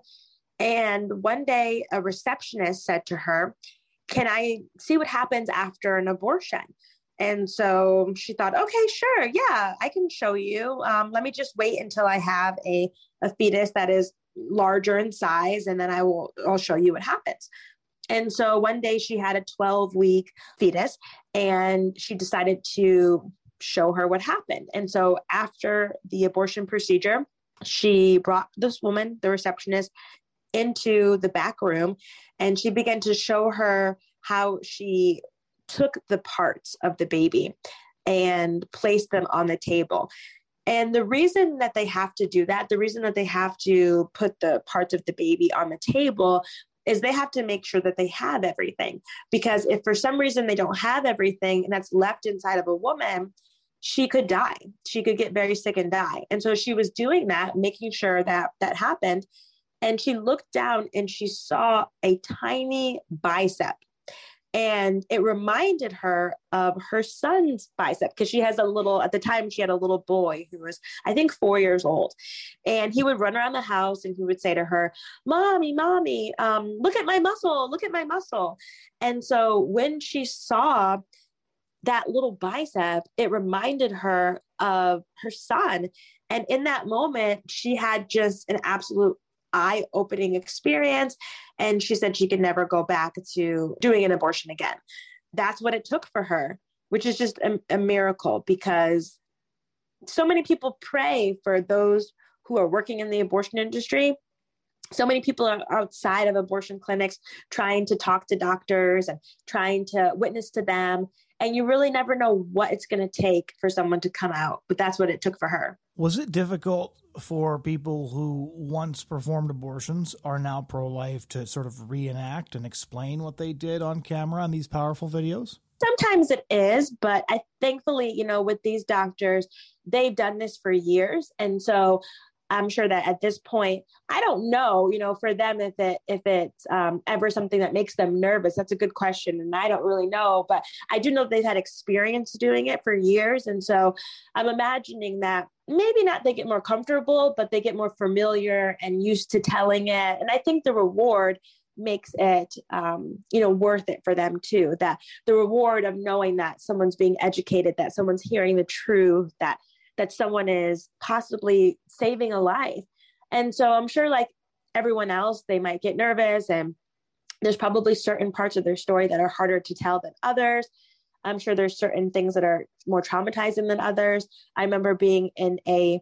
And 0.58 1.22
one 1.22 1.44
day, 1.44 1.84
a 1.92 2.00
receptionist 2.00 2.84
said 2.84 3.06
to 3.06 3.16
her, 3.16 3.54
Can 4.08 4.26
I 4.28 4.60
see 4.78 4.96
what 4.96 5.06
happens 5.06 5.48
after 5.48 5.96
an 5.96 6.08
abortion? 6.08 6.62
And 7.18 7.48
so 7.48 8.12
she 8.16 8.32
thought, 8.32 8.58
okay, 8.58 8.86
sure, 8.94 9.28
yeah, 9.32 9.74
I 9.82 9.90
can 9.90 10.08
show 10.08 10.32
you. 10.32 10.80
Um, 10.82 11.10
let 11.12 11.22
me 11.22 11.30
just 11.30 11.54
wait 11.54 11.78
until 11.78 12.06
I 12.06 12.18
have 12.18 12.56
a, 12.66 12.88
a 13.22 13.28
fetus 13.34 13.72
that 13.74 13.90
is 13.90 14.12
larger 14.34 14.96
in 14.96 15.12
size, 15.12 15.66
and 15.66 15.78
then 15.78 15.90
I 15.90 16.02
will 16.02 16.32
I'll 16.46 16.56
show 16.56 16.76
you 16.76 16.94
what 16.94 17.02
happens. 17.02 17.50
And 18.08 18.32
so 18.32 18.58
one 18.58 18.80
day 18.80 18.98
she 18.98 19.18
had 19.18 19.36
a 19.36 19.44
12 19.56 19.94
week 19.94 20.32
fetus 20.58 20.98
and 21.32 21.96
she 21.96 22.16
decided 22.16 22.64
to 22.74 23.30
show 23.60 23.92
her 23.92 24.06
what 24.06 24.22
happened. 24.22 24.68
And 24.74 24.90
so 24.90 25.18
after 25.30 25.94
the 26.08 26.24
abortion 26.24 26.66
procedure, 26.66 27.26
she 27.62 28.18
brought 28.18 28.48
this 28.56 28.82
woman, 28.82 29.18
the 29.22 29.30
receptionist, 29.30 29.90
into 30.52 31.16
the 31.18 31.28
back 31.28 31.62
room 31.62 31.96
and 32.38 32.58
she 32.58 32.70
began 32.70 33.00
to 33.00 33.14
show 33.14 33.50
her 33.50 33.96
how 34.22 34.58
she 34.62 35.22
took 35.68 35.96
the 36.08 36.18
parts 36.18 36.74
of 36.82 36.96
the 36.96 37.06
baby 37.06 37.54
and 38.06 38.66
placed 38.72 39.10
them 39.10 39.26
on 39.30 39.46
the 39.46 39.56
table. 39.56 40.10
And 40.66 40.94
the 40.94 41.04
reason 41.04 41.58
that 41.58 41.74
they 41.74 41.86
have 41.86 42.14
to 42.16 42.26
do 42.26 42.44
that, 42.46 42.68
the 42.68 42.78
reason 42.78 43.02
that 43.02 43.14
they 43.14 43.24
have 43.24 43.56
to 43.58 44.10
put 44.14 44.38
the 44.40 44.62
parts 44.66 44.92
of 44.92 45.04
the 45.04 45.12
baby 45.12 45.52
on 45.52 45.70
the 45.70 45.78
table 45.80 46.42
is 46.86 47.00
they 47.00 47.12
have 47.12 47.30
to 47.32 47.42
make 47.42 47.64
sure 47.64 47.80
that 47.80 47.96
they 47.96 48.08
have 48.08 48.42
everything. 48.42 49.00
Because 49.30 49.66
if 49.66 49.82
for 49.84 49.94
some 49.94 50.18
reason 50.18 50.46
they 50.46 50.54
don't 50.54 50.78
have 50.78 51.04
everything 51.04 51.64
and 51.64 51.72
that's 51.72 51.92
left 51.92 52.26
inside 52.26 52.58
of 52.58 52.66
a 52.66 52.74
woman, 52.74 53.32
she 53.80 54.08
could 54.08 54.26
die. 54.26 54.56
She 54.86 55.02
could 55.02 55.16
get 55.16 55.32
very 55.32 55.54
sick 55.54 55.76
and 55.76 55.90
die. 55.90 56.24
And 56.30 56.42
so 56.42 56.54
she 56.54 56.74
was 56.74 56.90
doing 56.90 57.28
that, 57.28 57.56
making 57.56 57.92
sure 57.92 58.22
that 58.22 58.50
that 58.60 58.76
happened. 58.76 59.26
And 59.82 60.00
she 60.00 60.16
looked 60.16 60.52
down 60.52 60.88
and 60.94 61.08
she 61.08 61.26
saw 61.26 61.86
a 62.02 62.18
tiny 62.18 63.00
bicep 63.10 63.76
and 64.52 65.04
it 65.10 65.22
reminded 65.22 65.92
her 65.92 66.34
of 66.52 66.76
her 66.90 67.02
son's 67.02 67.70
bicep 67.78 68.10
because 68.10 68.28
she 68.28 68.40
has 68.40 68.58
a 68.58 68.64
little 68.64 69.00
at 69.00 69.12
the 69.12 69.18
time 69.18 69.48
she 69.48 69.60
had 69.60 69.70
a 69.70 69.76
little 69.76 70.04
boy 70.08 70.46
who 70.50 70.58
was 70.58 70.80
i 71.06 71.14
think 71.14 71.32
four 71.32 71.58
years 71.58 71.84
old 71.84 72.12
and 72.66 72.92
he 72.92 73.02
would 73.02 73.20
run 73.20 73.36
around 73.36 73.52
the 73.52 73.60
house 73.60 74.04
and 74.04 74.16
he 74.16 74.24
would 74.24 74.40
say 74.40 74.52
to 74.52 74.64
her 74.64 74.92
mommy 75.24 75.72
mommy 75.72 76.34
um, 76.38 76.76
look 76.80 76.96
at 76.96 77.06
my 77.06 77.18
muscle 77.18 77.70
look 77.70 77.84
at 77.84 77.92
my 77.92 78.04
muscle 78.04 78.58
and 79.00 79.22
so 79.22 79.60
when 79.60 80.00
she 80.00 80.24
saw 80.24 80.98
that 81.84 82.08
little 82.08 82.32
bicep 82.32 83.02
it 83.16 83.30
reminded 83.30 83.90
her 83.90 84.40
of 84.58 85.02
her 85.22 85.30
son 85.30 85.88
and 86.28 86.44
in 86.48 86.64
that 86.64 86.86
moment 86.86 87.42
she 87.48 87.74
had 87.74 88.08
just 88.08 88.48
an 88.50 88.58
absolute 88.62 89.16
eye 89.52 89.84
opening 89.92 90.34
experience. 90.34 91.16
And 91.58 91.82
she 91.82 91.94
said 91.94 92.16
she 92.16 92.28
could 92.28 92.40
never 92.40 92.64
go 92.64 92.82
back 92.84 93.14
to 93.34 93.76
doing 93.80 94.04
an 94.04 94.12
abortion 94.12 94.50
again. 94.50 94.76
That's 95.32 95.60
what 95.60 95.74
it 95.74 95.84
took 95.84 96.06
for 96.12 96.22
her, 96.22 96.58
which 96.88 97.06
is 97.06 97.18
just 97.18 97.38
a, 97.38 97.60
a 97.68 97.78
miracle 97.78 98.42
because 98.46 99.18
so 100.06 100.26
many 100.26 100.42
people 100.42 100.78
pray 100.80 101.38
for 101.44 101.60
those 101.60 102.12
who 102.46 102.58
are 102.58 102.68
working 102.68 103.00
in 103.00 103.10
the 103.10 103.20
abortion 103.20 103.58
industry 103.58 104.14
so 104.92 105.06
many 105.06 105.20
people 105.20 105.46
are 105.46 105.60
outside 105.70 106.28
of 106.28 106.36
abortion 106.36 106.78
clinics 106.80 107.18
trying 107.50 107.86
to 107.86 107.96
talk 107.96 108.26
to 108.26 108.36
doctors 108.36 109.08
and 109.08 109.18
trying 109.46 109.84
to 109.86 110.12
witness 110.14 110.50
to 110.50 110.62
them. 110.62 111.06
And 111.38 111.56
you 111.56 111.64
really 111.64 111.90
never 111.90 112.14
know 112.14 112.46
what 112.52 112.72
it's 112.72 112.86
going 112.86 113.06
to 113.06 113.22
take 113.22 113.54
for 113.60 113.70
someone 113.70 114.00
to 114.00 114.10
come 114.10 114.32
out 114.32 114.62
but 114.68 114.76
that's 114.76 114.98
what 114.98 115.10
it 115.10 115.20
took 115.20 115.38
for 115.38 115.48
her. 115.48 115.78
Was 115.96 116.18
it 116.18 116.32
difficult 116.32 116.96
for 117.18 117.58
people 117.58 118.08
who 118.08 118.50
once 118.54 119.04
performed 119.04 119.50
abortions 119.50 120.14
are 120.24 120.38
now 120.38 120.62
pro-life 120.62 121.28
to 121.30 121.46
sort 121.46 121.66
of 121.66 121.90
reenact 121.90 122.54
and 122.54 122.64
explain 122.64 123.22
what 123.22 123.36
they 123.36 123.52
did 123.52 123.82
on 123.82 124.00
camera 124.00 124.42
on 124.42 124.50
these 124.50 124.68
powerful 124.68 125.08
videos? 125.08 125.58
Sometimes 125.82 126.30
it 126.30 126.44
is 126.50 126.90
but 126.90 127.24
i 127.30 127.40
thankfully 127.60 128.12
you 128.12 128.24
know 128.24 128.42
with 128.42 128.60
these 128.62 128.84
doctors 128.84 129.48
they've 129.86 130.14
done 130.14 130.38
this 130.38 130.56
for 130.56 130.72
years. 130.72 131.32
And 131.38 131.60
so 131.60 132.02
I'm 132.50 132.68
sure 132.68 132.88
that 132.88 133.06
at 133.06 133.20
this 133.20 133.38
point, 133.38 133.84
I 134.08 134.20
don't 134.20 134.50
know, 134.50 134.90
you 134.90 134.98
know, 134.98 135.14
for 135.14 135.32
them 135.32 135.60
if 135.60 135.74
it 135.78 135.98
if 136.08 136.26
it's 136.26 136.66
um, 136.68 137.00
ever 137.06 137.30
something 137.30 137.60
that 137.60 137.72
makes 137.72 137.94
them 137.94 138.20
nervous. 138.20 138.56
That's 138.56 138.72
a 138.72 138.76
good 138.76 138.94
question, 138.94 139.40
and 139.40 139.54
I 139.54 139.68
don't 139.68 139.84
really 139.84 140.08
know, 140.08 140.44
but 140.48 140.64
I 140.90 140.98
do 140.98 141.10
know 141.10 141.26
they've 141.26 141.44
had 141.44 141.56
experience 141.56 142.32
doing 142.32 142.66
it 142.66 142.82
for 142.82 142.94
years, 142.94 143.46
and 143.46 143.62
so 143.62 143.94
I'm 144.34 144.48
imagining 144.48 145.20
that 145.20 145.46
maybe 145.68 146.02
not 146.02 146.24
they 146.24 146.32
get 146.32 146.46
more 146.46 146.60
comfortable, 146.60 147.34
but 147.36 147.50
they 147.50 147.60
get 147.60 147.76
more 147.76 147.90
familiar 147.90 148.76
and 148.82 149.02
used 149.02 149.30
to 149.30 149.40
telling 149.40 149.88
it, 149.88 150.18
and 150.20 150.30
I 150.30 150.38
think 150.38 150.64
the 150.64 150.74
reward 150.74 151.38
makes 151.76 152.10
it 152.18 152.54
um, 152.70 153.18
you 153.32 153.40
know 153.40 153.50
worth 153.50 153.88
it 153.88 154.00
for 154.04 154.14
them 154.14 154.38
too 154.42 154.74
that 154.80 154.98
the 155.26 155.34
reward 155.34 155.84
of 155.84 155.96
knowing 155.96 156.36
that 156.36 156.60
someone's 156.60 156.96
being 156.96 157.16
educated 157.20 157.74
that 157.78 157.94
someone's 157.94 158.22
hearing 158.22 158.56
the 158.56 158.64
truth 158.64 159.32
that 159.40 159.58
that 160.00 160.12
someone 160.12 160.48
is 160.48 160.88
possibly 161.02 161.78
saving 161.86 162.32
a 162.32 162.40
life. 162.40 162.84
And 163.30 163.54
so 163.54 163.70
I'm 163.70 163.86
sure, 163.86 164.08
like 164.08 164.28
everyone 164.74 165.10
else, 165.10 165.44
they 165.46 165.58
might 165.58 165.82
get 165.82 165.94
nervous, 165.94 166.48
and 166.48 166.74
there's 167.42 167.58
probably 167.58 167.94
certain 167.94 168.32
parts 168.32 168.56
of 168.56 168.64
their 168.64 168.76
story 168.76 169.08
that 169.08 169.20
are 169.20 169.28
harder 169.28 169.60
to 169.60 169.74
tell 169.74 170.00
than 170.00 170.12
others. 170.22 170.66
I'm 171.22 171.38
sure 171.38 171.54
there's 171.54 171.78
certain 171.78 172.10
things 172.10 172.32
that 172.32 172.44
are 172.44 172.64
more 172.86 173.02
traumatizing 173.02 173.68
than 173.68 173.78
others. 173.78 174.26
I 174.56 174.64
remember 174.64 174.94
being 174.94 175.30
in 175.36 175.60
a 175.68 176.00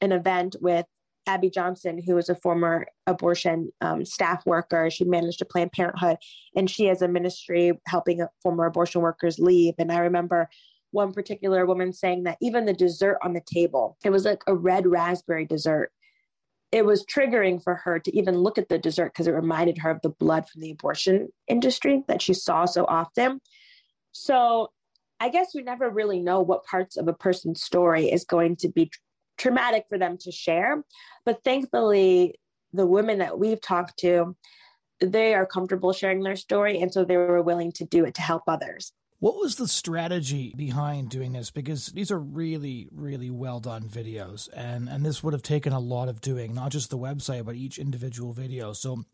an 0.00 0.10
event 0.10 0.56
with 0.60 0.86
Abby 1.28 1.50
Johnson, 1.50 2.02
who 2.04 2.16
was 2.16 2.28
a 2.30 2.34
former 2.34 2.86
abortion 3.06 3.70
um, 3.80 4.04
staff 4.04 4.44
worker. 4.44 4.90
She 4.90 5.04
managed 5.04 5.38
to 5.38 5.44
Planned 5.44 5.70
Parenthood, 5.70 6.16
and 6.56 6.68
she 6.68 6.86
has 6.86 7.00
a 7.00 7.06
ministry 7.06 7.78
helping 7.86 8.26
former 8.42 8.66
abortion 8.66 9.02
workers 9.02 9.38
leave. 9.38 9.74
And 9.78 9.92
I 9.92 9.98
remember 9.98 10.48
one 10.90 11.12
particular 11.12 11.66
woman 11.66 11.92
saying 11.92 12.24
that 12.24 12.38
even 12.40 12.64
the 12.64 12.72
dessert 12.72 13.18
on 13.22 13.32
the 13.32 13.42
table, 13.52 13.96
it 14.04 14.10
was 14.10 14.24
like 14.24 14.42
a 14.46 14.54
red 14.54 14.86
raspberry 14.86 15.46
dessert. 15.46 15.90
It 16.72 16.84
was 16.84 17.04
triggering 17.04 17.62
for 17.62 17.74
her 17.74 17.98
to 17.98 18.16
even 18.16 18.38
look 18.38 18.58
at 18.58 18.68
the 18.68 18.78
dessert 18.78 19.12
because 19.12 19.26
it 19.26 19.32
reminded 19.32 19.78
her 19.78 19.90
of 19.90 20.02
the 20.02 20.10
blood 20.10 20.48
from 20.48 20.60
the 20.60 20.70
abortion 20.70 21.28
industry 21.48 22.04
that 22.06 22.22
she 22.22 22.34
saw 22.34 22.64
so 22.64 22.84
often. 22.84 23.40
So 24.12 24.68
I 25.18 25.28
guess 25.28 25.54
you 25.54 25.62
never 25.62 25.90
really 25.90 26.20
know 26.20 26.40
what 26.40 26.64
parts 26.64 26.96
of 26.96 27.08
a 27.08 27.12
person's 27.12 27.62
story 27.62 28.10
is 28.10 28.24
going 28.24 28.56
to 28.56 28.68
be 28.68 28.90
traumatic 29.36 29.84
for 29.88 29.98
them 29.98 30.16
to 30.18 30.32
share. 30.32 30.82
But 31.24 31.42
thankfully, 31.44 32.38
the 32.72 32.86
women 32.86 33.18
that 33.18 33.38
we've 33.38 33.60
talked 33.60 33.98
to, 34.00 34.36
they 35.00 35.34
are 35.34 35.46
comfortable 35.46 35.92
sharing 35.92 36.22
their 36.22 36.36
story. 36.36 36.80
And 36.80 36.92
so 36.92 37.04
they 37.04 37.16
were 37.16 37.42
willing 37.42 37.72
to 37.72 37.84
do 37.84 38.04
it 38.04 38.14
to 38.14 38.22
help 38.22 38.44
others. 38.46 38.92
What 39.20 39.36
was 39.36 39.56
the 39.56 39.68
strategy 39.68 40.54
behind 40.56 41.10
doing 41.10 41.32
this? 41.32 41.50
Because 41.50 41.88
these 41.88 42.10
are 42.10 42.18
really, 42.18 42.88
really 42.90 43.28
well 43.28 43.60
done 43.60 43.82
videos, 43.82 44.48
and 44.54 44.88
and 44.88 45.04
this 45.04 45.22
would 45.22 45.34
have 45.34 45.42
taken 45.42 45.74
a 45.74 45.78
lot 45.78 46.08
of 46.08 46.22
doing, 46.22 46.54
not 46.54 46.72
just 46.72 46.88
the 46.88 46.96
website, 46.96 47.44
but 47.44 47.54
each 47.54 47.78
individual 47.78 48.32
video. 48.32 48.72
So, 48.72 49.04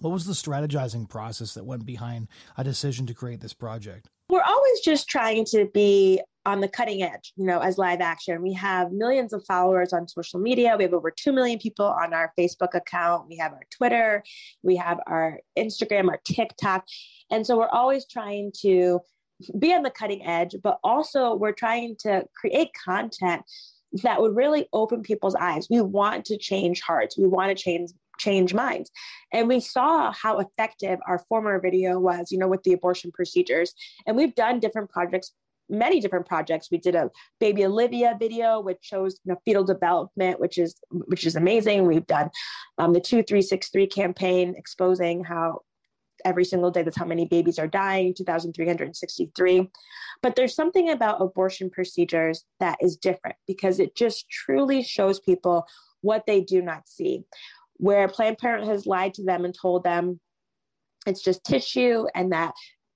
what 0.00 0.10
was 0.10 0.26
the 0.26 0.34
strategizing 0.34 1.08
process 1.08 1.54
that 1.54 1.64
went 1.64 1.86
behind 1.86 2.28
a 2.58 2.64
decision 2.64 3.06
to 3.06 3.14
create 3.14 3.40
this 3.40 3.54
project? 3.54 4.10
We're 4.28 4.42
always 4.42 4.80
just 4.80 5.08
trying 5.08 5.46
to 5.46 5.70
be 5.72 6.20
on 6.44 6.60
the 6.60 6.68
cutting 6.68 7.02
edge, 7.02 7.32
you 7.36 7.46
know, 7.46 7.60
as 7.60 7.78
live 7.78 8.02
action. 8.02 8.42
We 8.42 8.52
have 8.52 8.92
millions 8.92 9.32
of 9.32 9.42
followers 9.46 9.94
on 9.94 10.06
social 10.06 10.38
media. 10.38 10.76
We 10.76 10.84
have 10.84 10.92
over 10.92 11.10
2 11.10 11.32
million 11.32 11.58
people 11.58 11.86
on 11.86 12.12
our 12.12 12.32
Facebook 12.38 12.74
account. 12.74 13.26
We 13.26 13.38
have 13.38 13.52
our 13.52 13.64
Twitter, 13.70 14.22
we 14.62 14.76
have 14.76 15.00
our 15.06 15.40
Instagram, 15.58 16.08
our 16.08 16.20
TikTok. 16.24 16.84
And 17.30 17.46
so 17.46 17.56
we're 17.56 17.68
always 17.68 18.06
trying 18.06 18.52
to 18.60 19.00
be 19.58 19.74
on 19.74 19.82
the 19.82 19.90
cutting 19.90 20.24
edge, 20.24 20.56
but 20.62 20.78
also 20.82 21.34
we're 21.34 21.52
trying 21.52 21.96
to 22.00 22.24
create 22.38 22.70
content 22.84 23.42
that 24.02 24.20
would 24.20 24.34
really 24.34 24.66
open 24.72 25.02
people's 25.02 25.34
eyes. 25.34 25.68
We 25.70 25.80
want 25.80 26.24
to 26.26 26.36
change 26.36 26.80
hearts. 26.80 27.16
We 27.16 27.26
want 27.26 27.56
to 27.56 27.62
change 27.62 27.90
change 28.18 28.54
minds. 28.54 28.90
And 29.32 29.46
we 29.46 29.60
saw 29.60 30.10
how 30.10 30.38
effective 30.38 30.98
our 31.06 31.22
former 31.28 31.60
video 31.60 31.98
was, 31.98 32.32
you 32.32 32.38
know, 32.38 32.48
with 32.48 32.62
the 32.62 32.72
abortion 32.72 33.12
procedures. 33.12 33.74
And 34.06 34.16
we've 34.16 34.34
done 34.34 34.58
different 34.58 34.88
projects 34.90 35.32
many 35.68 36.00
different 36.00 36.26
projects. 36.26 36.68
We 36.70 36.78
did 36.78 36.94
a 36.94 37.10
baby 37.40 37.64
Olivia 37.64 38.16
video, 38.18 38.60
which 38.60 38.78
shows 38.82 39.18
you 39.24 39.32
know, 39.32 39.40
fetal 39.44 39.64
development, 39.64 40.40
which 40.40 40.58
is 40.58 40.76
which 40.90 41.26
is 41.26 41.36
amazing. 41.36 41.86
We've 41.86 42.06
done 42.06 42.30
um, 42.78 42.92
the 42.92 43.00
two 43.00 43.22
three 43.22 43.42
six 43.42 43.68
three 43.70 43.86
campaign, 43.86 44.54
exposing 44.56 45.24
how 45.24 45.62
every 46.24 46.44
single 46.44 46.70
day. 46.70 46.82
That's 46.82 46.96
how 46.96 47.04
many 47.04 47.26
babies 47.26 47.58
are 47.58 47.66
dying, 47.66 48.14
2,363. 48.14 49.70
But 50.22 50.36
there's 50.36 50.54
something 50.54 50.90
about 50.90 51.20
abortion 51.20 51.70
procedures 51.70 52.44
that 52.60 52.78
is 52.80 52.96
different 52.96 53.36
because 53.46 53.80
it 53.80 53.94
just 53.94 54.28
truly 54.28 54.82
shows 54.82 55.20
people 55.20 55.66
what 56.00 56.24
they 56.26 56.40
do 56.40 56.62
not 56.62 56.88
see. 56.88 57.24
Where 57.78 58.08
Planned 58.08 58.38
Parenthood 58.38 58.72
has 58.72 58.86
lied 58.86 59.14
to 59.14 59.24
them 59.24 59.44
and 59.44 59.54
told 59.54 59.84
them 59.84 60.20
it's 61.06 61.22
just 61.22 61.44
tissue 61.44 62.06
and 62.14 62.32
that 62.32 62.54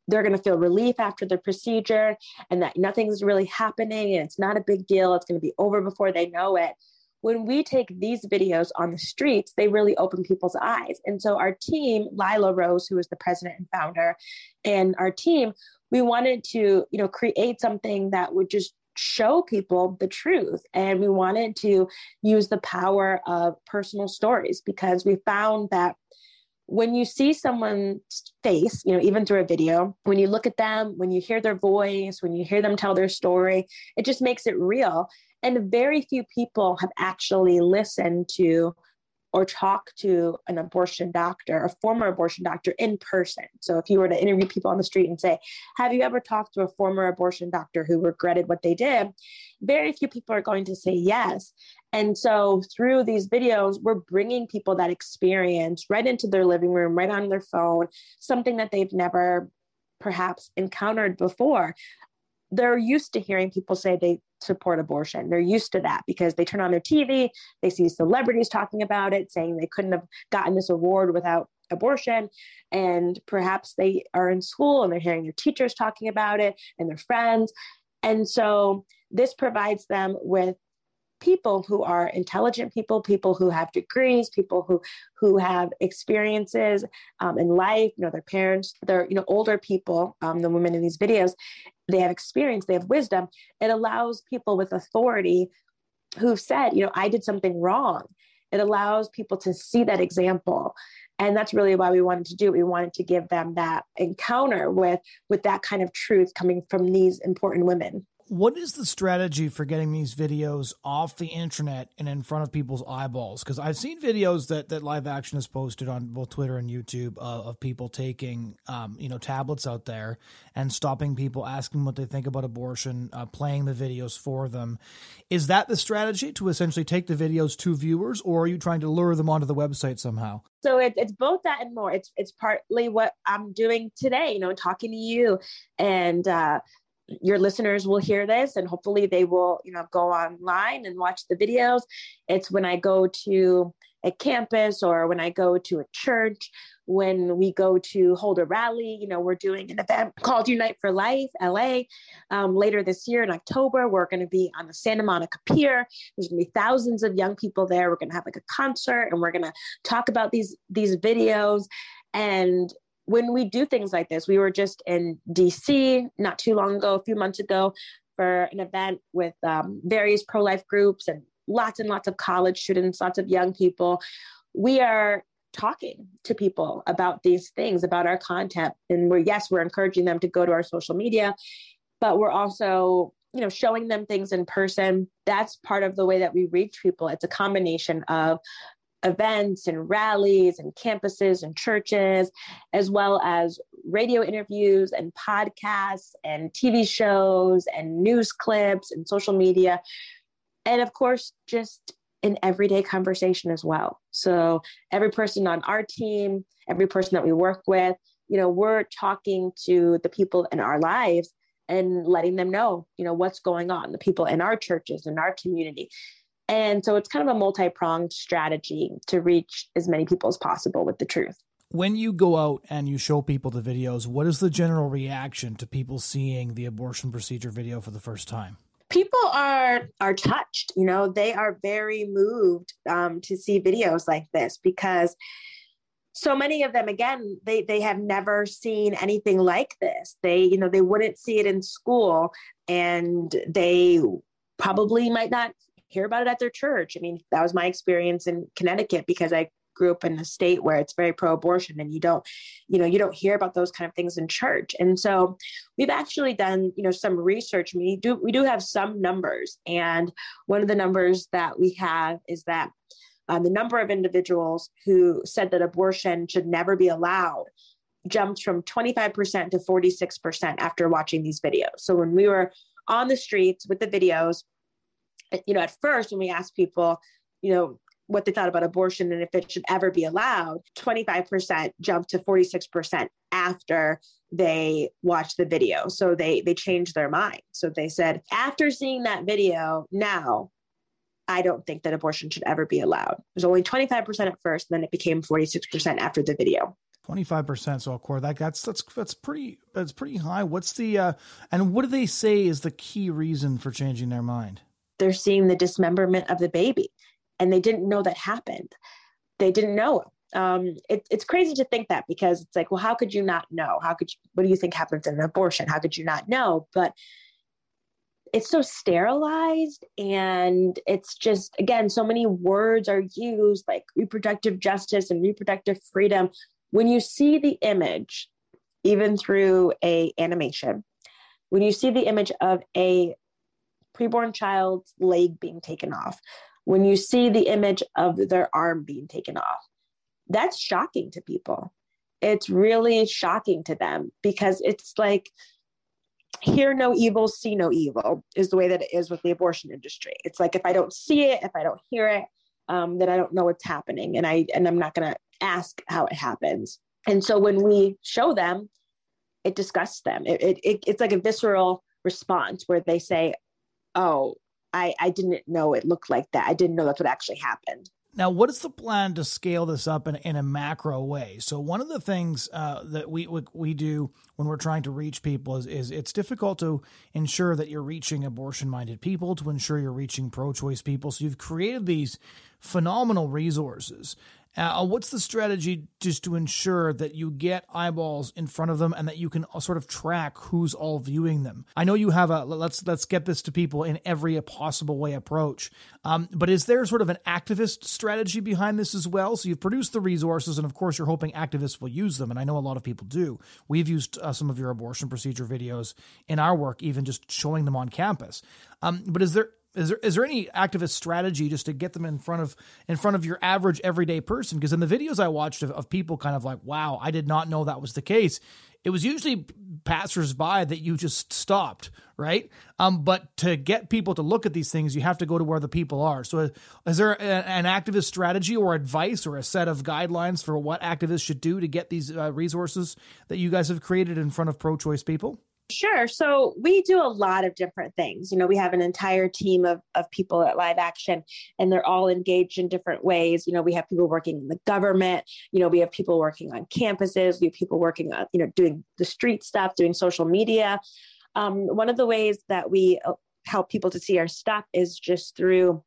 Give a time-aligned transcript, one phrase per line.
[0.09, 2.17] they're going to feel relief after the procedure
[2.51, 5.15] and that nothing's really happening and it's not a big deal.
[5.15, 6.73] It's going to be over before they know it
[7.21, 11.01] when we take these videos on the streets, they really open people's eyes.
[11.05, 14.17] And so our team, Lila Rose, who is the president and founder,
[14.65, 15.53] and our team,
[15.91, 20.63] we wanted to, you know, create something that would just show people the truth.
[20.75, 21.89] And we wanted to
[22.23, 25.97] use the power of personal stories because we found that
[26.67, 30.57] when you see someone's face, you know, even through a video, when you look at
[30.57, 34.23] them, when you hear their voice, when you hear them tell their story, it just
[34.23, 35.09] makes it real.
[35.43, 38.75] And very few people have actually listened to
[39.33, 43.45] or talk to an abortion doctor, a former abortion doctor in person.
[43.61, 45.39] So if you were to interview people on the street and say,
[45.77, 49.11] Have you ever talked to a former abortion doctor who regretted what they did?
[49.63, 51.53] Very few people are going to say yes.
[51.93, 56.97] And so through these videos, we're bringing people that experience right into their living room,
[56.97, 57.87] right on their phone,
[58.19, 59.49] something that they've never
[60.01, 61.75] perhaps encountered before
[62.51, 65.29] they're used to hearing people say they support abortion.
[65.29, 67.29] They're used to that because they turn on their TV,
[67.63, 72.29] they see celebrities talking about it, saying they couldn't have gotten this award without abortion.
[72.73, 76.89] And perhaps they are in school and they're hearing their teachers talking about it and
[76.89, 77.53] their friends.
[78.03, 80.57] And so this provides them with
[81.21, 84.81] people who are intelligent people people who have degrees people who
[85.19, 86.85] who have experiences
[87.21, 90.75] um, in life you know their parents they're you know older people um, the women
[90.75, 91.35] in these videos
[91.91, 93.29] they have experience, they have wisdom.
[93.61, 95.51] It allows people with authority
[96.19, 98.03] who've said, you know, I did something wrong.
[98.53, 100.75] It allows people to see that example.
[101.19, 102.53] And that's really why we wanted to do it.
[102.53, 106.91] We wanted to give them that encounter with with that kind of truth coming from
[106.91, 112.09] these important women what is the strategy for getting these videos off the internet and
[112.09, 113.43] in front of people's eyeballs?
[113.43, 117.19] Because I've seen videos that, that live action has posted on both Twitter and YouTube
[117.19, 120.17] uh, of people taking, um, you know, tablets out there
[120.55, 124.79] and stopping people, asking what they think about abortion, uh, playing the videos for them.
[125.29, 128.81] Is that the strategy to essentially take the videos to viewers, or are you trying
[128.83, 130.43] to lure them onto the website somehow?
[130.63, 131.91] So it, it's both that and more.
[131.91, 134.35] It's it's partly what I'm doing today.
[134.35, 135.41] You know, talking to you
[135.81, 136.29] and.
[136.29, 136.61] Uh,
[137.21, 141.23] your listeners will hear this and hopefully they will you know go online and watch
[141.29, 141.83] the videos.
[142.29, 146.51] It's when i go to a campus or when i go to a church
[146.87, 150.77] when we go to hold a rally you know we're doing an event called unite
[150.81, 151.81] for life la
[152.31, 153.89] um, later this year in october.
[153.89, 155.87] We're going to be on the santa monica pier.
[156.17, 157.91] There's going to be thousands of young people there.
[157.91, 159.53] We're going to have like a concert and we're going to
[159.85, 161.65] talk about these these videos.
[162.15, 162.73] And
[163.11, 166.95] when we do things like this, we were just in DC not too long ago,
[166.95, 167.75] a few months ago,
[168.15, 172.63] for an event with um, various pro life groups and lots and lots of college
[172.63, 174.01] students, lots of young people.
[174.55, 178.75] We are talking to people about these things, about our content.
[178.89, 181.35] And we're, yes, we're encouraging them to go to our social media,
[182.01, 186.19] but we're also you know showing them things in person that's part of the way
[186.19, 188.41] that we reach people it's a combination of
[189.05, 192.31] events and rallies and campuses and churches,
[192.73, 193.59] as well as
[193.89, 199.81] radio interviews and podcasts and TV shows and news clips and social media.
[200.67, 204.01] And of course, just an everyday conversation as well.
[204.11, 204.61] So,
[204.93, 207.97] every person on our team, every person that we work with,
[208.29, 211.33] you know, we're talking to the people in our lives
[211.69, 215.19] and letting them know, you know, what's going on, the people in our churches, in
[215.19, 215.89] our community.
[216.51, 220.37] And so it's kind of a multi pronged strategy to reach as many people as
[220.37, 221.39] possible with the truth.
[221.71, 225.55] When you go out and you show people the videos, what is the general reaction
[225.55, 228.57] to people seeing the abortion procedure video for the first time?
[228.89, 234.27] People are are touched, you know, they are very moved um, to see videos like
[234.35, 235.15] this because
[236.13, 240.59] so many of them again they they have never seen anything like this they you
[240.59, 242.33] know they wouldn't see it in school
[242.67, 244.01] and they
[244.59, 245.53] probably might not
[245.91, 246.97] hear about it at their church.
[246.97, 249.51] I mean that was my experience in connecticut because i
[249.81, 252.29] grew up in a state where it's very pro-abortion and you don't
[252.69, 254.75] you know you don't hear about those kind of things in church.
[254.79, 255.39] And so
[255.79, 257.75] we've actually done you know some research.
[257.75, 259.59] We do we do have some numbers.
[259.67, 260.13] And
[260.47, 262.71] one of the numbers that we have is that
[263.29, 267.45] um, the number of individuals who said that abortion should never be allowed
[268.09, 271.79] jumped from 25% to 46% after watching these videos.
[271.79, 272.51] So when we were
[272.89, 274.43] on the streets with the videos,
[275.47, 277.01] you know, at first when we asked people,
[277.43, 281.71] you know, what they thought about abortion and if it should ever be allowed, 25%
[281.81, 284.01] jumped to 46% after
[284.33, 285.89] they watched the video.
[285.89, 287.43] So they they changed their mind.
[287.53, 290.51] So they said, after seeing that video, now
[291.29, 293.15] I don't think that abortion should ever be allowed.
[293.19, 296.77] It was only 25% at first, and then it became 46% after the video.
[297.09, 301.13] 25% so of course that that's that's that's pretty that's pretty high what's the uh
[301.51, 304.61] and what do they say is the key reason for changing their mind
[305.01, 306.91] they're seeing the dismemberment of the baby
[307.41, 308.73] and they didn't know that happened.
[309.41, 310.05] They didn't know.
[310.37, 313.47] Um it, it's crazy to think that because it's like well how could you not
[313.51, 313.81] know?
[313.83, 315.67] How could you what do you think happens in an abortion?
[315.67, 316.69] How could you not know?
[316.73, 316.93] But
[318.33, 325.11] it's so sterilized and it's just again so many words are used like reproductive justice
[325.11, 326.31] and reproductive freedom.
[326.71, 328.29] When you see the image
[328.85, 330.85] even through a animation
[331.51, 333.15] when you see the image of a
[333.99, 336.21] preborn child's leg being taken off
[336.65, 339.67] when you see the image of their arm being taken off
[340.29, 341.73] that's shocking to people
[342.21, 345.31] it's really shocking to them because it's like
[346.41, 349.71] hear no evil, see no evil is the way that it is with the abortion
[349.71, 350.13] industry.
[350.25, 352.25] It's like if I don't see it, if I don't hear it,
[352.69, 355.83] um, then I don't know what's happening, and I and I'm not going to ask
[355.89, 356.79] how it happens.
[357.07, 358.69] And so when we show them,
[359.45, 360.25] it disgusts them.
[360.27, 363.35] It, it, it it's like a visceral response where they say,
[363.95, 364.35] "Oh,
[364.73, 366.49] I I didn't know it looked like that.
[366.49, 369.87] I didn't know that's what actually happened." Now, what is the plan to scale this
[369.87, 371.37] up in, in a macro way?
[371.39, 374.91] So, one of the things uh, that we, we, we do when we're trying to
[374.91, 376.83] reach people is, is it's difficult to
[377.15, 381.13] ensure that you're reaching abortion minded people, to ensure you're reaching pro choice people.
[381.13, 382.19] So, you've created these
[382.59, 384.17] phenomenal resources
[384.57, 388.93] uh, what's the strategy just to ensure that you get eyeballs in front of them
[388.97, 391.65] and that you can sort of track who's all viewing them?
[391.77, 395.13] I know you have a let's let's get this to people in every possible way
[395.13, 395.71] approach,
[396.05, 399.37] um, but is there sort of an activist strategy behind this as well?
[399.37, 402.39] So you've produced the resources, and of course you're hoping activists will use them, and
[402.39, 403.39] I know a lot of people do.
[403.69, 405.95] We've used uh, some of your abortion procedure videos
[406.29, 408.43] in our work, even just showing them on campus.
[408.83, 412.05] Um, but is there is there is there any activist strategy just to get them
[412.05, 412.57] in front of
[412.89, 414.59] in front of your average everyday person?
[414.59, 417.29] Because in the videos I watched of, of people kind of like, wow, I did
[417.29, 418.41] not know that was the case.
[418.83, 419.45] It was usually
[419.85, 422.49] passersby that you just stopped, right?
[422.79, 425.45] Um, but to get people to look at these things, you have to go to
[425.45, 426.25] where the people are.
[426.25, 426.51] So,
[426.87, 430.81] is there a, an activist strategy or advice or a set of guidelines for what
[430.81, 432.97] activists should do to get these uh, resources
[433.29, 435.39] that you guys have created in front of pro-choice people?
[435.71, 436.09] Sure.
[436.09, 438.33] So we do a lot of different things.
[438.33, 441.23] You know, we have an entire team of, of people at Live Action,
[441.59, 443.47] and they're all engaged in different ways.
[443.47, 445.25] You know, we have people working in the government.
[445.53, 447.41] You know, we have people working on campuses.
[447.41, 450.81] We have people working on, you know, doing the street stuff, doing social media.
[451.37, 453.13] Um, one of the ways that we uh,
[453.47, 455.83] help people to see our stuff is just through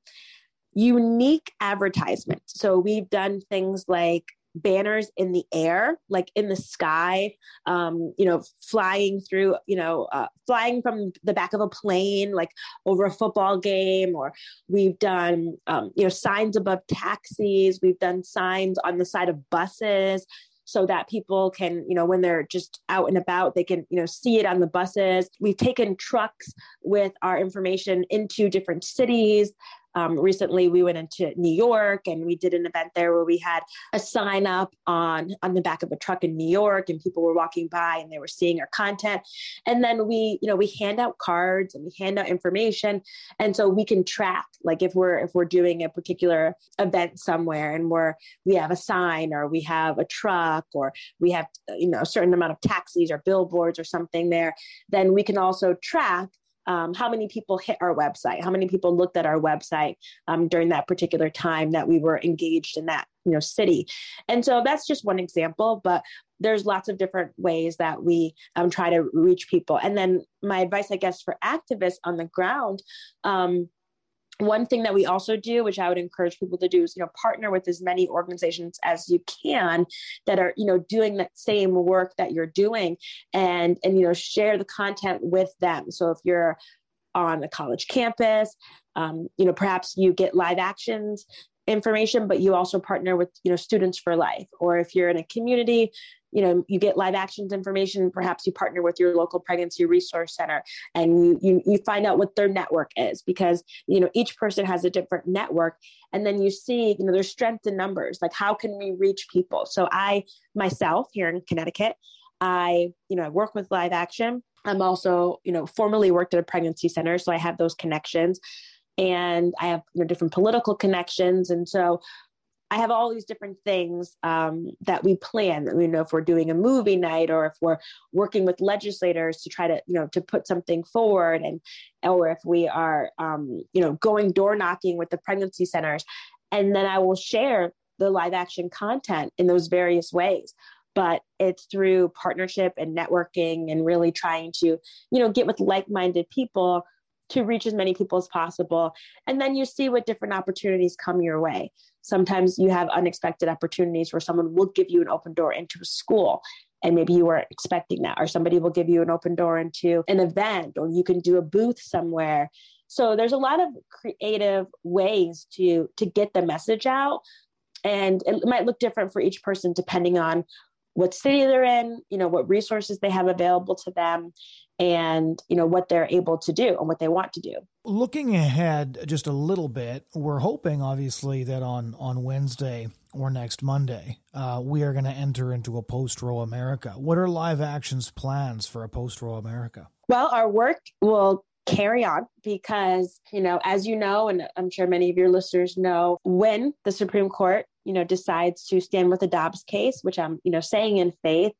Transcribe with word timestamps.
unique 0.73 1.51
advertisements. 1.59 2.59
So 2.59 2.79
we've 2.79 3.09
done 3.09 3.41
things 3.49 3.85
like 3.87 4.25
banners 4.55 5.09
in 5.17 5.31
the 5.31 5.43
air, 5.53 5.97
like 6.09 6.31
in 6.35 6.49
the 6.49 6.55
sky, 6.55 7.33
um, 7.65 8.13
you 8.17 8.25
know, 8.25 8.43
flying 8.61 9.19
through, 9.21 9.55
you 9.67 9.75
know, 9.75 10.07
uh, 10.11 10.27
flying 10.45 10.81
from 10.81 11.11
the 11.23 11.33
back 11.33 11.53
of 11.53 11.61
a 11.61 11.67
plane, 11.67 12.33
like 12.33 12.51
over 12.85 13.05
a 13.05 13.11
football 13.11 13.57
game, 13.57 14.15
or 14.15 14.33
we've 14.67 14.97
done, 14.99 15.55
um, 15.67 15.91
you 15.95 16.03
know, 16.03 16.09
signs 16.09 16.55
above 16.55 16.79
taxis, 16.87 17.79
we've 17.81 17.99
done 17.99 18.23
signs 18.23 18.77
on 18.79 18.97
the 18.97 19.05
side 19.05 19.29
of 19.29 19.49
buses 19.49 20.25
so 20.65 20.85
that 20.85 21.09
people 21.09 21.51
can 21.51 21.85
you 21.89 21.95
know 21.95 22.05
when 22.05 22.21
they're 22.21 22.47
just 22.49 22.79
out 22.87 23.09
and 23.09 23.17
about 23.17 23.53
they 23.53 23.65
can 23.65 23.85
you 23.89 23.99
know 23.99 24.05
see 24.05 24.37
it 24.39 24.45
on 24.45 24.59
the 24.59 24.67
buses. 24.67 25.29
We've 25.39 25.57
taken 25.57 25.95
trucks 25.97 26.53
with 26.81 27.11
our 27.21 27.37
information 27.37 28.05
into 28.09 28.49
different 28.49 28.83
cities 28.83 29.51
Um, 29.95 30.19
recently, 30.19 30.67
we 30.67 30.83
went 30.83 30.97
into 30.97 31.33
New 31.35 31.53
York 31.53 32.07
and 32.07 32.25
we 32.25 32.35
did 32.35 32.53
an 32.53 32.65
event 32.65 32.91
there 32.95 33.13
where 33.13 33.25
we 33.25 33.37
had 33.37 33.61
a 33.93 33.99
sign 33.99 34.47
up 34.47 34.75
on 34.87 35.35
on 35.41 35.53
the 35.53 35.61
back 35.61 35.83
of 35.83 35.91
a 35.91 35.95
truck 35.95 36.23
in 36.23 36.35
New 36.35 36.49
York, 36.49 36.89
and 36.89 36.99
people 36.99 37.23
were 37.23 37.33
walking 37.33 37.67
by 37.67 37.97
and 37.97 38.11
they 38.11 38.19
were 38.19 38.27
seeing 38.27 38.59
our 38.59 38.69
content. 38.73 39.21
And 39.67 39.83
then 39.83 40.07
we, 40.07 40.39
you 40.41 40.47
know, 40.47 40.55
we 40.55 40.73
hand 40.79 40.99
out 40.99 41.17
cards 41.17 41.75
and 41.75 41.83
we 41.83 41.91
hand 41.97 42.19
out 42.19 42.27
information, 42.27 43.01
and 43.39 43.55
so 43.55 43.69
we 43.69 43.85
can 43.85 44.03
track 44.03 44.45
like 44.63 44.81
if 44.81 44.95
we're 44.95 45.19
if 45.19 45.31
we're 45.33 45.45
doing 45.45 45.83
a 45.83 45.89
particular 45.89 46.55
event 46.79 47.19
somewhere 47.19 47.75
and 47.75 47.89
we're 47.89 48.15
we 48.45 48.55
have 48.55 48.71
a 48.71 48.75
sign 48.75 49.33
or 49.33 49.47
we 49.47 49.61
have 49.61 49.99
a 49.99 50.05
truck 50.05 50.65
or 50.73 50.93
we 51.19 51.31
have 51.31 51.47
you 51.77 51.87
know 51.87 52.01
a 52.01 52.05
certain 52.05 52.33
amount 52.33 52.51
of 52.51 52.61
taxis 52.61 53.11
or 53.11 53.21
billboards 53.25 53.79
or 53.79 53.83
something 53.83 54.29
there, 54.29 54.55
then 54.89 55.13
we 55.13 55.23
can 55.23 55.37
also 55.37 55.75
track 55.81 56.29
um, 56.67 56.93
how 56.93 57.09
many 57.09 57.27
people 57.27 57.57
hit 57.57 57.77
our 57.81 57.95
website, 57.95 58.43
how 58.43 58.51
many 58.51 58.67
people 58.67 58.95
looked 58.95 59.17
at 59.17 59.25
our 59.25 59.39
website 59.39 59.95
um, 60.27 60.47
during 60.47 60.69
that 60.69 60.87
particular 60.87 61.29
time 61.29 61.71
that 61.71 61.87
we 61.87 61.99
were 61.99 62.19
engaged 62.23 62.77
in 62.77 62.85
that 62.87 63.07
you 63.25 63.31
know 63.31 63.39
city, 63.39 63.87
and 64.27 64.43
so 64.43 64.61
that's 64.63 64.87
just 64.87 65.05
one 65.05 65.19
example. 65.19 65.81
But 65.83 66.03
there's 66.39 66.65
lots 66.65 66.89
of 66.89 66.97
different 66.97 67.31
ways 67.37 67.77
that 67.77 68.03
we 68.03 68.35
um, 68.55 68.69
try 68.69 68.89
to 68.89 69.09
reach 69.13 69.47
people. 69.49 69.79
And 69.81 69.97
then 69.97 70.25
my 70.41 70.59
advice, 70.59 70.91
I 70.91 70.97
guess, 70.97 71.21
for 71.21 71.37
activists 71.43 71.99
on 72.03 72.17
the 72.17 72.25
ground. 72.25 72.83
Um, 73.23 73.69
one 74.39 74.65
thing 74.65 74.83
that 74.83 74.93
we 74.93 75.05
also 75.05 75.37
do 75.37 75.63
which 75.63 75.79
i 75.79 75.87
would 75.87 75.97
encourage 75.97 76.39
people 76.39 76.57
to 76.57 76.67
do 76.67 76.83
is 76.83 76.95
you 76.95 77.01
know 77.01 77.09
partner 77.19 77.51
with 77.51 77.67
as 77.67 77.81
many 77.81 78.07
organizations 78.07 78.79
as 78.83 79.07
you 79.09 79.23
can 79.43 79.85
that 80.25 80.39
are 80.39 80.53
you 80.57 80.65
know 80.65 80.79
doing 80.89 81.17
that 81.17 81.31
same 81.35 81.73
work 81.73 82.13
that 82.17 82.31
you're 82.31 82.45
doing 82.45 82.97
and 83.33 83.77
and 83.83 83.97
you 83.97 84.05
know 84.05 84.13
share 84.13 84.57
the 84.57 84.65
content 84.65 85.19
with 85.21 85.51
them. 85.59 85.91
So 85.91 86.11
if 86.11 86.17
you're 86.23 86.57
on 87.15 87.43
a 87.43 87.47
college 87.47 87.87
campus 87.87 88.55
um, 88.95 89.27
you 89.37 89.45
know 89.45 89.53
perhaps 89.53 89.95
you 89.97 90.13
get 90.13 90.35
live 90.35 90.57
actions 90.57 91.25
information 91.67 92.27
but 92.27 92.39
you 92.39 92.53
also 92.53 92.79
partner 92.79 93.15
with 93.15 93.29
you 93.43 93.51
know 93.51 93.55
students 93.55 93.97
for 93.97 94.15
life. 94.15 94.47
Or 94.59 94.77
if 94.77 94.95
you're 94.95 95.09
in 95.09 95.17
a 95.17 95.23
community 95.23 95.91
you 96.33 96.41
know 96.41 96.65
you 96.67 96.79
get 96.79 96.97
live 96.97 97.13
actions 97.13 97.53
information 97.53 98.09
perhaps 98.11 98.45
you 98.45 98.51
partner 98.51 98.81
with 98.81 98.99
your 98.99 99.15
local 99.15 99.39
pregnancy 99.39 99.85
resource 99.85 100.35
center 100.35 100.63
and 100.95 101.19
you, 101.19 101.39
you 101.41 101.61
you 101.65 101.77
find 101.85 102.05
out 102.05 102.17
what 102.17 102.35
their 102.35 102.47
network 102.47 102.91
is 102.97 103.21
because 103.21 103.63
you 103.87 103.99
know 103.99 104.09
each 104.13 104.35
person 104.37 104.65
has 104.65 104.83
a 104.83 104.89
different 104.89 105.27
network. 105.27 105.77
And 106.11 106.25
then 106.25 106.41
you 106.41 106.51
see 106.51 106.95
you 106.99 107.05
know 107.05 107.13
there's 107.13 107.29
strength 107.29 107.65
in 107.67 107.77
numbers. 107.77 108.19
Like 108.21 108.33
how 108.33 108.53
can 108.53 108.77
we 108.77 108.91
reach 108.97 109.27
people? 109.31 109.65
So 109.65 109.87
i 109.91 110.23
myself 110.55 111.07
here 111.13 111.29
in 111.29 111.41
connecticut 111.47 111.95
i 112.41 112.91
you 113.09 113.15
know 113.15 113.23
i 113.23 113.29
work 113.29 113.55
with 113.55 113.71
live 113.71 113.91
action. 113.91 114.43
I'm 114.65 114.81
also 114.81 115.39
you 115.43 115.51
know 115.51 115.65
formerly 115.65 116.11
worked 116.11 116.33
at 116.33 116.39
a 116.39 116.43
pregnancy 116.43 116.89
center 116.89 117.17
so 117.17 117.31
i 117.31 117.37
have 117.37 117.57
those 117.57 117.75
connections 117.75 118.39
and 118.97 119.53
I 119.59 119.67
have 119.67 119.81
you 119.93 120.01
know, 120.01 120.07
different 120.07 120.33
political 120.33 120.75
connections. 120.75 121.49
And 121.49 121.67
so 121.67 122.01
I 122.73 122.77
have 122.77 122.89
all 122.89 123.13
these 123.13 123.25
different 123.25 123.57
things 123.63 124.17
um, 124.23 124.71
that 124.81 125.03
we 125.03 125.15
plan. 125.17 125.67
You 125.79 125.87
know, 125.87 126.01
if 126.01 126.11
we're 126.11 126.21
doing 126.21 126.49
a 126.49 126.55
movie 126.55 126.95
night 126.95 127.29
or 127.29 127.45
if 127.45 127.53
we're 127.61 127.77
working 128.13 128.45
with 128.45 128.61
legislators 128.61 129.41
to 129.43 129.49
try 129.49 129.67
to, 129.67 129.81
you 129.85 129.93
know, 129.93 130.07
to 130.07 130.21
put 130.21 130.47
something 130.47 130.83
forward, 130.83 131.43
and 131.43 131.61
or 132.01 132.29
if 132.29 132.39
we 132.43 132.67
are, 132.67 133.11
um, 133.19 133.61
you 133.73 133.81
know, 133.81 133.93
going 133.93 134.31
door 134.31 134.55
knocking 134.55 134.97
with 134.97 135.11
the 135.11 135.19
pregnancy 135.19 135.65
centers, 135.65 136.03
and 136.51 136.75
then 136.75 136.87
I 136.87 136.97
will 136.97 137.15
share 137.15 137.73
the 137.99 138.09
live 138.09 138.33
action 138.33 138.71
content 138.71 139.31
in 139.37 139.45
those 139.45 139.67
various 139.67 140.11
ways. 140.11 140.55
But 140.95 141.21
it's 141.39 141.65
through 141.65 142.09
partnership 142.09 142.73
and 142.77 142.97
networking 142.97 143.71
and 143.71 143.85
really 143.85 144.11
trying 144.11 144.51
to, 144.61 144.79
you 145.11 145.19
know, 145.19 145.29
get 145.29 145.45
with 145.45 145.59
like 145.59 145.89
minded 145.89 146.27
people 146.31 146.85
to 147.33 147.43
reach 147.43 147.65
as 147.65 147.73
many 147.73 147.93
people 147.93 148.17
as 148.17 148.27
possible. 148.27 148.93
And 149.27 149.41
then 149.41 149.55
you 149.55 149.65
see 149.65 149.89
what 149.89 150.05
different 150.05 150.33
opportunities 150.33 150.95
come 150.95 151.21
your 151.21 151.41
way. 151.41 151.71
Sometimes 152.01 152.57
you 152.57 152.69
have 152.69 152.89
unexpected 152.89 153.49
opportunities 153.49 154.13
where 154.13 154.19
someone 154.19 154.53
will 154.53 154.71
give 154.75 154.87
you 154.89 155.01
an 155.01 155.09
open 155.09 155.33
door 155.33 155.51
into 155.51 155.79
a 155.81 155.85
school 155.85 156.41
and 156.83 156.95
maybe 156.95 157.13
you 157.13 157.25
weren't 157.25 157.47
expecting 157.49 158.01
that, 158.01 158.17
or 158.19 158.27
somebody 158.27 158.59
will 158.59 158.69
give 158.69 158.89
you 158.89 159.01
an 159.01 159.09
open 159.09 159.35
door 159.35 159.57
into 159.57 160.03
an 160.09 160.19
event, 160.19 160.77
or 160.77 160.89
you 160.89 161.03
can 161.03 161.19
do 161.19 161.37
a 161.37 161.41
booth 161.41 161.79
somewhere. 161.81 162.49
So 162.87 163.15
there's 163.15 163.31
a 163.31 163.37
lot 163.37 163.61
of 163.61 163.69
creative 163.89 164.67
ways 164.83 165.47
to 165.53 165.89
to 165.95 166.05
get 166.05 166.33
the 166.33 166.41
message 166.41 166.85
out, 166.85 167.21
and 167.85 168.21
it 168.25 168.43
might 168.43 168.65
look 168.65 168.79
different 168.79 169.13
for 169.13 169.21
each 169.21 169.41
person 169.43 169.71
depending 169.71 170.17
on 170.17 170.43
what 170.93 171.13
city 171.13 171.45
they're 171.45 171.63
in, 171.63 172.01
you 172.09 172.17
know, 172.17 172.27
what 172.27 172.49
resources 172.49 172.99
they 172.99 173.09
have 173.09 173.27
available 173.27 173.75
to 173.75 173.91
them, 173.91 174.33
and 174.79 175.41
you 175.47 175.55
know 175.55 175.65
what 175.65 175.89
they're 175.89 176.07
able 176.09 176.37
to 176.37 176.51
do 176.51 176.77
and 176.79 176.87
what 176.87 176.99
they 176.99 177.07
want 177.07 177.33
to 177.33 177.41
do. 177.41 177.55
Looking 177.85 178.35
ahead 178.35 178.99
just 179.05 179.27
a 179.27 179.31
little 179.31 179.69
bit, 179.69 180.05
we're 180.15 180.39
hoping 180.39 180.81
obviously 180.81 181.43
that 181.45 181.63
on 181.63 181.95
on 181.99 182.23
Wednesday 182.23 182.87
or 183.13 183.29
next 183.29 183.61
Monday, 183.61 184.19
uh, 184.33 184.59
we 184.63 184.83
are 184.83 184.91
going 184.91 185.05
to 185.05 185.11
enter 185.11 185.53
into 185.53 185.77
a 185.77 185.83
post 185.83 186.21
Roe 186.21 186.39
America. 186.39 186.91
What 186.91 187.17
are 187.17 187.27
live 187.27 187.61
actions 187.61 188.09
plans 188.09 188.65
for 188.65 188.83
a 188.83 188.89
post 188.89 189.21
Roe 189.21 189.35
America? 189.35 189.89
Well, 190.09 190.29
our 190.33 190.49
work 190.49 190.79
will 191.01 191.45
carry 191.65 192.03
on 192.03 192.27
because 192.43 193.21
you 193.31 193.39
know 193.39 193.59
as 193.63 193.87
you 193.87 193.95
know 193.95 194.27
and 194.27 194.43
i'm 194.57 194.69
sure 194.69 194.85
many 194.85 195.09
of 195.09 195.15
your 195.15 195.29
listeners 195.29 195.77
know 195.77 196.17
when 196.23 196.73
the 196.83 196.91
supreme 196.91 197.29
court 197.29 197.65
you 197.85 197.93
know 197.93 198.03
decides 198.03 198.65
to 198.65 198.79
stand 198.79 199.09
with 199.09 199.19
the 199.19 199.27
dobbs 199.27 199.63
case 199.63 199.99
which 200.01 200.19
i'm 200.19 200.39
you 200.43 200.51
know 200.51 200.59
saying 200.59 200.97
in 200.97 201.11
faith 201.23 201.53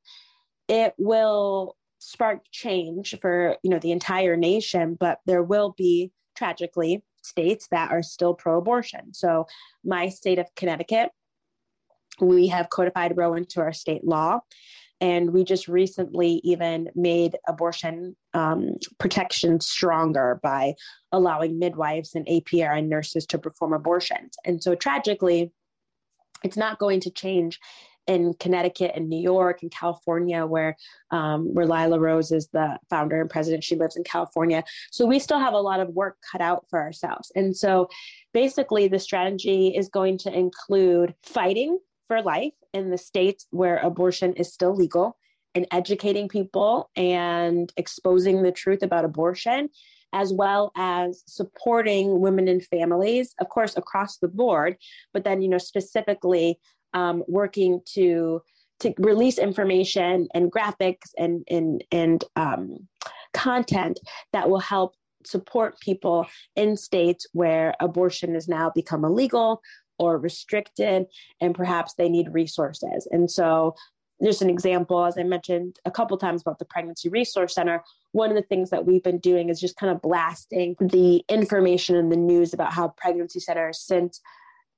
it 0.68 0.94
will 0.98 1.76
spark 2.00 2.42
change 2.52 3.16
for 3.22 3.58
you 3.64 3.70
know 3.70 3.80
the 3.80 3.92
entire 3.92 4.36
nation 4.36 4.96
but 5.00 5.20
there 5.26 5.44
will 5.44 5.74
be 5.78 6.12
tragically 6.36 7.04
states 7.22 7.68
that 7.72 7.92
are 7.92 8.04
still 8.04 8.34
pro-abortion 8.34 9.14
so 9.14 9.46
my 9.86 10.10
state 10.10 10.40
of 10.40 10.48
connecticut 10.56 11.10
we 12.20 12.48
have 12.48 12.70
codified 12.70 13.16
roe 13.18 13.34
into 13.34 13.62
our 13.62 13.74
state 13.74 14.04
law 14.04 14.40
and 15.04 15.32
we 15.32 15.44
just 15.44 15.68
recently 15.68 16.40
even 16.46 16.90
made 16.96 17.36
abortion 17.48 18.16
um, 18.34 18.76
protection 19.00 19.60
stronger 19.60 20.40
by 20.42 20.76
allowing 21.12 21.60
midwives 21.60 22.16
and 22.16 22.26
APRN 22.26 22.88
nurses 22.88 23.26
to 23.26 23.38
perform 23.38 23.74
abortions. 23.74 24.38
And 24.46 24.64
so 24.64 24.76
tragically, 24.76 25.52
it's 26.44 26.58
not 26.58 26.80
going 26.80 27.00
to 27.02 27.12
change 27.12 27.60
in 28.06 28.34
Connecticut 28.34 28.92
and 28.96 29.08
New 29.08 29.22
York 29.22 29.62
and 29.62 29.72
California, 29.72 30.46
where 30.46 30.76
um, 31.12 31.54
where 31.54 31.66
Lila 31.66 32.00
Rose 32.00 32.32
is 32.32 32.50
the 32.50 32.78
founder 32.90 33.22
and 33.22 33.30
president. 33.30 33.64
She 33.64 33.76
lives 33.76 33.96
in 33.96 34.04
California, 34.04 34.64
so 34.92 35.06
we 35.06 35.20
still 35.20 35.40
have 35.40 35.54
a 35.54 35.62
lot 35.62 35.80
of 35.80 35.90
work 35.90 36.18
cut 36.32 36.42
out 36.42 36.66
for 36.70 36.80
ourselves. 36.82 37.32
And 37.36 37.56
so, 37.56 37.88
basically, 38.34 38.88
the 38.88 39.00
strategy 39.00 39.68
is 39.70 39.88
going 39.90 40.18
to 40.20 40.38
include 40.38 41.16
fighting 41.24 41.80
for 42.08 42.22
life 42.22 42.54
in 42.74 42.90
the 42.90 42.98
states 42.98 43.48
where 43.52 43.78
abortion 43.78 44.34
is 44.34 44.52
still 44.52 44.76
legal, 44.76 45.18
and 45.56 45.68
educating 45.72 46.28
people 46.28 46.90
and 46.96 47.72
exposing 47.78 48.44
the 48.44 48.52
truth 48.52 48.84
about 48.84 49.06
abortion 49.06 49.70
as 50.14 50.32
well 50.32 50.72
as 50.78 51.24
supporting 51.26 52.20
women 52.22 52.48
and 52.48 52.66
families, 52.66 53.34
of 53.40 53.50
course, 53.50 53.76
across 53.76 54.18
the 54.18 54.28
board, 54.28 54.78
but 55.12 55.24
then, 55.24 55.42
you 55.42 55.50
know, 55.50 55.58
specifically 55.58 56.60
um, 56.94 57.24
working 57.28 57.82
to 57.94 58.42
to 58.80 58.94
release 58.98 59.38
information 59.38 60.28
and 60.34 60.52
graphics 60.52 61.12
and 61.18 61.44
and 61.50 61.84
and 61.92 62.24
um, 62.36 62.88
content 63.34 64.00
that 64.32 64.50
will 64.50 64.60
help 64.60 64.96
support 65.26 65.80
people 65.80 66.28
in 66.56 66.76
states 66.76 67.26
where 67.32 67.74
abortion 67.80 68.34
has 68.34 68.48
now 68.48 68.70
become 68.70 69.06
illegal 69.06 69.62
or 70.00 70.18
restricted 70.18 71.06
and 71.40 71.56
perhaps 71.56 71.94
they 71.94 72.10
need 72.10 72.34
resources. 72.34 73.08
And 73.12 73.30
so 73.30 73.76
just 74.24 74.42
an 74.42 74.50
example 74.50 75.06
as 75.06 75.18
i 75.18 75.24
mentioned 75.24 75.80
a 75.86 75.92
couple 75.92 76.18
times 76.18 76.42
about 76.42 76.60
the 76.60 76.66
pregnancy 76.66 77.10
resource 77.10 77.56
center 77.56 77.84
one 78.12 78.30
of 78.30 78.36
the 78.36 78.44
things 78.44 78.70
that 78.70 78.86
we've 78.86 79.04
been 79.04 79.20
doing 79.20 79.50
is 79.50 79.60
just 79.60 79.76
kind 79.76 79.92
of 79.92 80.02
blasting 80.02 80.76
the 80.80 81.24
information 81.30 81.96
in 81.96 82.10
the 82.10 82.16
news 82.16 82.54
about 82.54 82.74
how 82.74 82.88
pregnancy 82.90 83.40
centers 83.40 83.80
since 83.80 84.22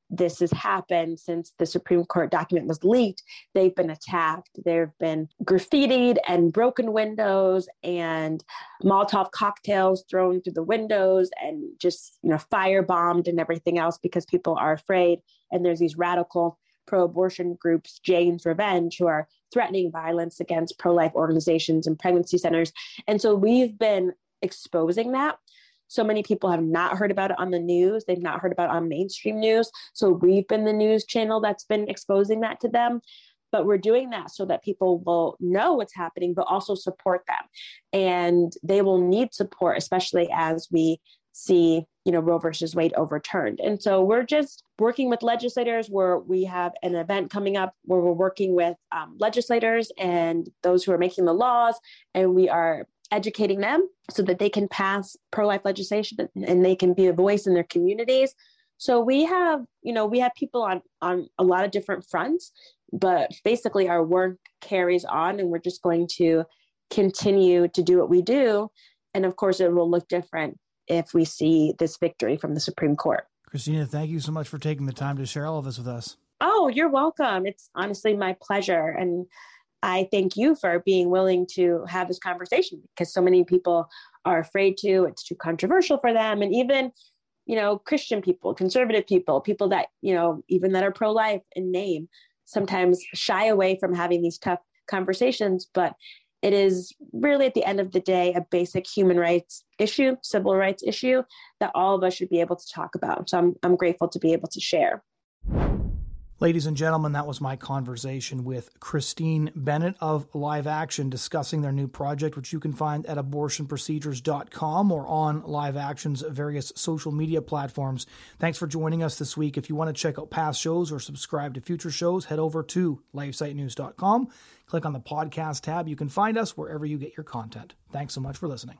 this 0.09 0.39
has 0.39 0.51
happened 0.51 1.19
since 1.19 1.53
the 1.57 1.65
Supreme 1.65 2.05
Court 2.05 2.29
document 2.29 2.67
was 2.67 2.83
leaked. 2.83 3.23
They've 3.53 3.75
been 3.75 3.89
attacked. 3.89 4.51
There 4.63 4.85
have 4.85 4.97
been 4.99 5.29
graffitied 5.43 6.17
and 6.27 6.53
broken 6.53 6.93
windows 6.93 7.67
and 7.83 8.43
Molotov 8.83 9.31
cocktails 9.31 10.03
thrown 10.09 10.41
through 10.41 10.53
the 10.53 10.63
windows 10.63 11.29
and 11.41 11.63
just, 11.79 12.19
you 12.21 12.29
know, 12.29 12.39
firebombed 12.51 13.27
and 13.27 13.39
everything 13.39 13.79
else 13.79 13.97
because 13.97 14.25
people 14.25 14.55
are 14.55 14.73
afraid. 14.73 15.19
And 15.51 15.65
there's 15.65 15.79
these 15.79 15.97
radical 15.97 16.59
pro 16.85 17.03
abortion 17.03 17.57
groups, 17.59 17.99
Jane's 17.99 18.45
Revenge, 18.45 18.97
who 18.97 19.07
are 19.07 19.27
threatening 19.53 19.91
violence 19.91 20.39
against 20.39 20.79
pro 20.79 20.93
life 20.93 21.13
organizations 21.15 21.87
and 21.87 21.97
pregnancy 21.97 22.37
centers. 22.37 22.71
And 23.07 23.21
so 23.21 23.35
we've 23.35 23.77
been 23.77 24.13
exposing 24.41 25.13
that 25.13 25.37
so 25.87 26.03
many 26.03 26.23
people 26.23 26.49
have 26.49 26.63
not 26.63 26.97
heard 26.97 27.11
about 27.11 27.31
it 27.31 27.39
on 27.39 27.51
the 27.51 27.59
news. 27.59 28.05
They've 28.05 28.21
not 28.21 28.39
heard 28.39 28.51
about 28.51 28.69
it 28.69 28.75
on 28.75 28.89
mainstream 28.89 29.39
news. 29.39 29.69
So 29.93 30.09
we've 30.09 30.47
been 30.47 30.65
the 30.65 30.73
news 30.73 31.05
channel 31.05 31.39
that's 31.39 31.65
been 31.65 31.87
exposing 31.89 32.41
that 32.41 32.59
to 32.61 32.69
them. 32.69 33.01
But 33.51 33.65
we're 33.65 33.77
doing 33.77 34.09
that 34.09 34.31
so 34.31 34.45
that 34.45 34.63
people 34.63 34.99
will 34.99 35.37
know 35.39 35.75
what's 35.75 35.95
happening, 35.95 36.33
but 36.33 36.47
also 36.49 36.75
support 36.75 37.23
them. 37.27 37.37
And 37.93 38.51
they 38.63 38.81
will 38.81 38.99
need 38.99 39.33
support, 39.33 39.77
especially 39.77 40.29
as 40.33 40.67
we 40.71 40.99
see 41.37 41.85
you 42.05 42.13
know 42.13 42.21
roe 42.21 42.37
versus 42.37 42.75
wade 42.75 42.93
overturned. 42.95 43.59
And 43.59 43.81
so 43.81 44.01
we're 44.01 44.23
just 44.23 44.63
working 44.79 45.09
with 45.09 45.21
legislators 45.21 45.89
where 45.89 46.17
we 46.17 46.45
have 46.45 46.71
an 46.81 46.95
event 46.95 47.29
coming 47.29 47.57
up 47.57 47.75
where 47.83 47.99
we're 47.99 48.13
working 48.13 48.55
with 48.55 48.77
um, 48.93 49.17
legislators 49.19 49.91
and 49.97 50.49
those 50.63 50.85
who 50.85 50.93
are 50.93 50.97
making 50.97 51.25
the 51.25 51.33
laws 51.33 51.75
and 52.13 52.33
we 52.33 52.47
are 52.47 52.87
educating 53.11 53.59
them 53.59 53.85
so 54.09 54.23
that 54.23 54.39
they 54.39 54.49
can 54.49 54.69
pass 54.69 55.17
pro-life 55.31 55.61
legislation 55.65 56.17
and 56.47 56.63
they 56.63 56.75
can 56.75 56.93
be 56.93 57.07
a 57.07 57.13
voice 57.13 57.47
in 57.47 57.53
their 57.53 57.65
communities. 57.65 58.33
So 58.77 59.01
we 59.01 59.25
have 59.25 59.59
you 59.81 59.91
know 59.91 60.05
we 60.05 60.19
have 60.19 60.33
people 60.35 60.61
on 60.61 60.81
on 61.01 61.27
a 61.37 61.43
lot 61.43 61.65
of 61.65 61.71
different 61.71 62.05
fronts 62.09 62.53
but 62.93 63.31
basically 63.43 63.89
our 63.89 64.03
work 64.05 64.37
carries 64.61 65.03
on 65.03 65.41
and 65.41 65.49
we're 65.49 65.59
just 65.59 65.81
going 65.81 66.07
to 66.13 66.45
continue 66.89 67.67
to 67.69 67.83
do 67.83 67.97
what 67.97 68.09
we 68.09 68.21
do. 68.21 68.69
And 69.13 69.25
of 69.25 69.35
course 69.35 69.59
it 69.59 69.73
will 69.73 69.89
look 69.89 70.07
different 70.07 70.57
if 70.87 71.13
we 71.13 71.25
see 71.25 71.73
this 71.79 71.97
victory 71.97 72.37
from 72.37 72.53
the 72.53 72.59
Supreme 72.59 72.95
Court. 72.95 73.27
Christina, 73.47 73.85
thank 73.85 74.09
you 74.09 74.19
so 74.19 74.31
much 74.31 74.47
for 74.47 74.57
taking 74.57 74.85
the 74.85 74.93
time 74.93 75.17
to 75.17 75.25
share 75.25 75.45
all 75.45 75.59
of 75.59 75.65
this 75.65 75.77
with 75.77 75.87
us. 75.87 76.17
Oh, 76.41 76.67
you're 76.67 76.89
welcome. 76.89 77.45
It's 77.45 77.69
honestly 77.75 78.13
my 78.13 78.35
pleasure. 78.41 78.89
And 78.89 79.25
I 79.81 80.07
thank 80.11 80.35
you 80.35 80.55
for 80.55 80.79
being 80.79 81.09
willing 81.09 81.47
to 81.51 81.85
have 81.87 82.07
this 82.07 82.19
conversation 82.19 82.81
because 82.89 83.13
so 83.13 83.21
many 83.21 83.43
people 83.43 83.87
are 84.25 84.39
afraid 84.39 84.77
to, 84.79 85.05
it's 85.05 85.23
too 85.23 85.35
controversial 85.35 85.97
for 85.99 86.11
them. 86.11 86.41
And 86.41 86.53
even, 86.53 86.91
you 87.45 87.55
know, 87.55 87.77
Christian 87.77 88.21
people, 88.21 88.53
conservative 88.53 89.05
people, 89.07 89.39
people 89.39 89.69
that, 89.69 89.87
you 90.01 90.13
know, 90.13 90.43
even 90.47 90.71
that 90.73 90.83
are 90.83 90.91
pro 90.91 91.11
life 91.11 91.43
in 91.55 91.71
name, 91.71 92.09
sometimes 92.45 93.01
shy 93.13 93.45
away 93.45 93.77
from 93.79 93.93
having 93.93 94.21
these 94.21 94.37
tough 94.37 94.59
conversations. 94.87 95.69
But 95.73 95.93
it 96.45 96.53
is 96.53 96.93
really, 97.11 97.47
at 97.47 97.55
the 97.55 97.65
end 97.65 97.79
of 97.79 97.91
the 97.91 97.99
day, 97.99 98.31
a 98.35 98.41
basic 98.51 98.85
human 98.85 99.19
rights 99.19 99.63
issue, 99.79 100.15
civil 100.21 100.55
rights 100.55 100.83
issue 100.85 101.23
that 101.59 101.71
all 101.73 101.95
of 101.95 102.03
us 102.03 102.13
should 102.13 102.29
be 102.29 102.39
able 102.39 102.55
to 102.55 102.71
talk 102.71 102.93
about. 102.93 103.31
So 103.31 103.39
I'm, 103.39 103.55
I'm 103.63 103.75
grateful 103.75 104.07
to 104.09 104.19
be 104.19 104.31
able 104.31 104.49
to 104.49 104.59
share. 104.59 105.03
Ladies 106.39 106.67
and 106.67 106.77
gentlemen, 106.77 107.13
that 107.13 107.25
was 107.25 107.41
my 107.41 107.55
conversation 107.55 108.43
with 108.43 108.79
Christina 108.79 109.53
Bennett 109.55 109.95
of 109.99 110.27
Live 110.35 110.67
Action 110.67 111.09
discussing 111.09 111.61
their 111.61 111.71
new 111.71 111.87
project, 111.87 112.35
which 112.35 112.53
you 112.53 112.59
can 112.59 112.73
find 112.73 113.07
at 113.07 113.17
abortionprocedures.com 113.17 114.91
or 114.91 115.07
on 115.07 115.41
Live 115.43 115.77
Action's 115.77 116.21
various 116.21 116.71
social 116.75 117.11
media 117.11 117.41
platforms. 117.41 118.05
Thanks 118.37 118.59
for 118.59 118.67
joining 118.67 119.01
us 119.01 119.17
this 119.17 119.35
week. 119.35 119.57
If 119.57 119.67
you 119.67 119.75
want 119.75 119.95
to 119.95 119.99
check 119.99 120.19
out 120.19 120.29
past 120.29 120.61
shows 120.61 120.91
or 120.91 120.99
subscribe 120.99 121.55
to 121.55 121.61
future 121.61 121.89
shows, 121.89 122.25
head 122.25 122.37
over 122.37 122.61
to 122.61 123.01
lifesitenews.com. 123.15 124.27
Click 124.65 124.85
on 124.85 124.93
the 124.93 124.99
podcast 124.99 125.61
tab. 125.61 125.87
You 125.87 125.95
can 125.95 126.09
find 126.09 126.37
us 126.37 126.57
wherever 126.57 126.85
you 126.85 126.97
get 126.97 127.15
your 127.17 127.23
content. 127.23 127.75
Thanks 127.91 128.13
so 128.13 128.21
much 128.21 128.37
for 128.37 128.47
listening. 128.47 128.77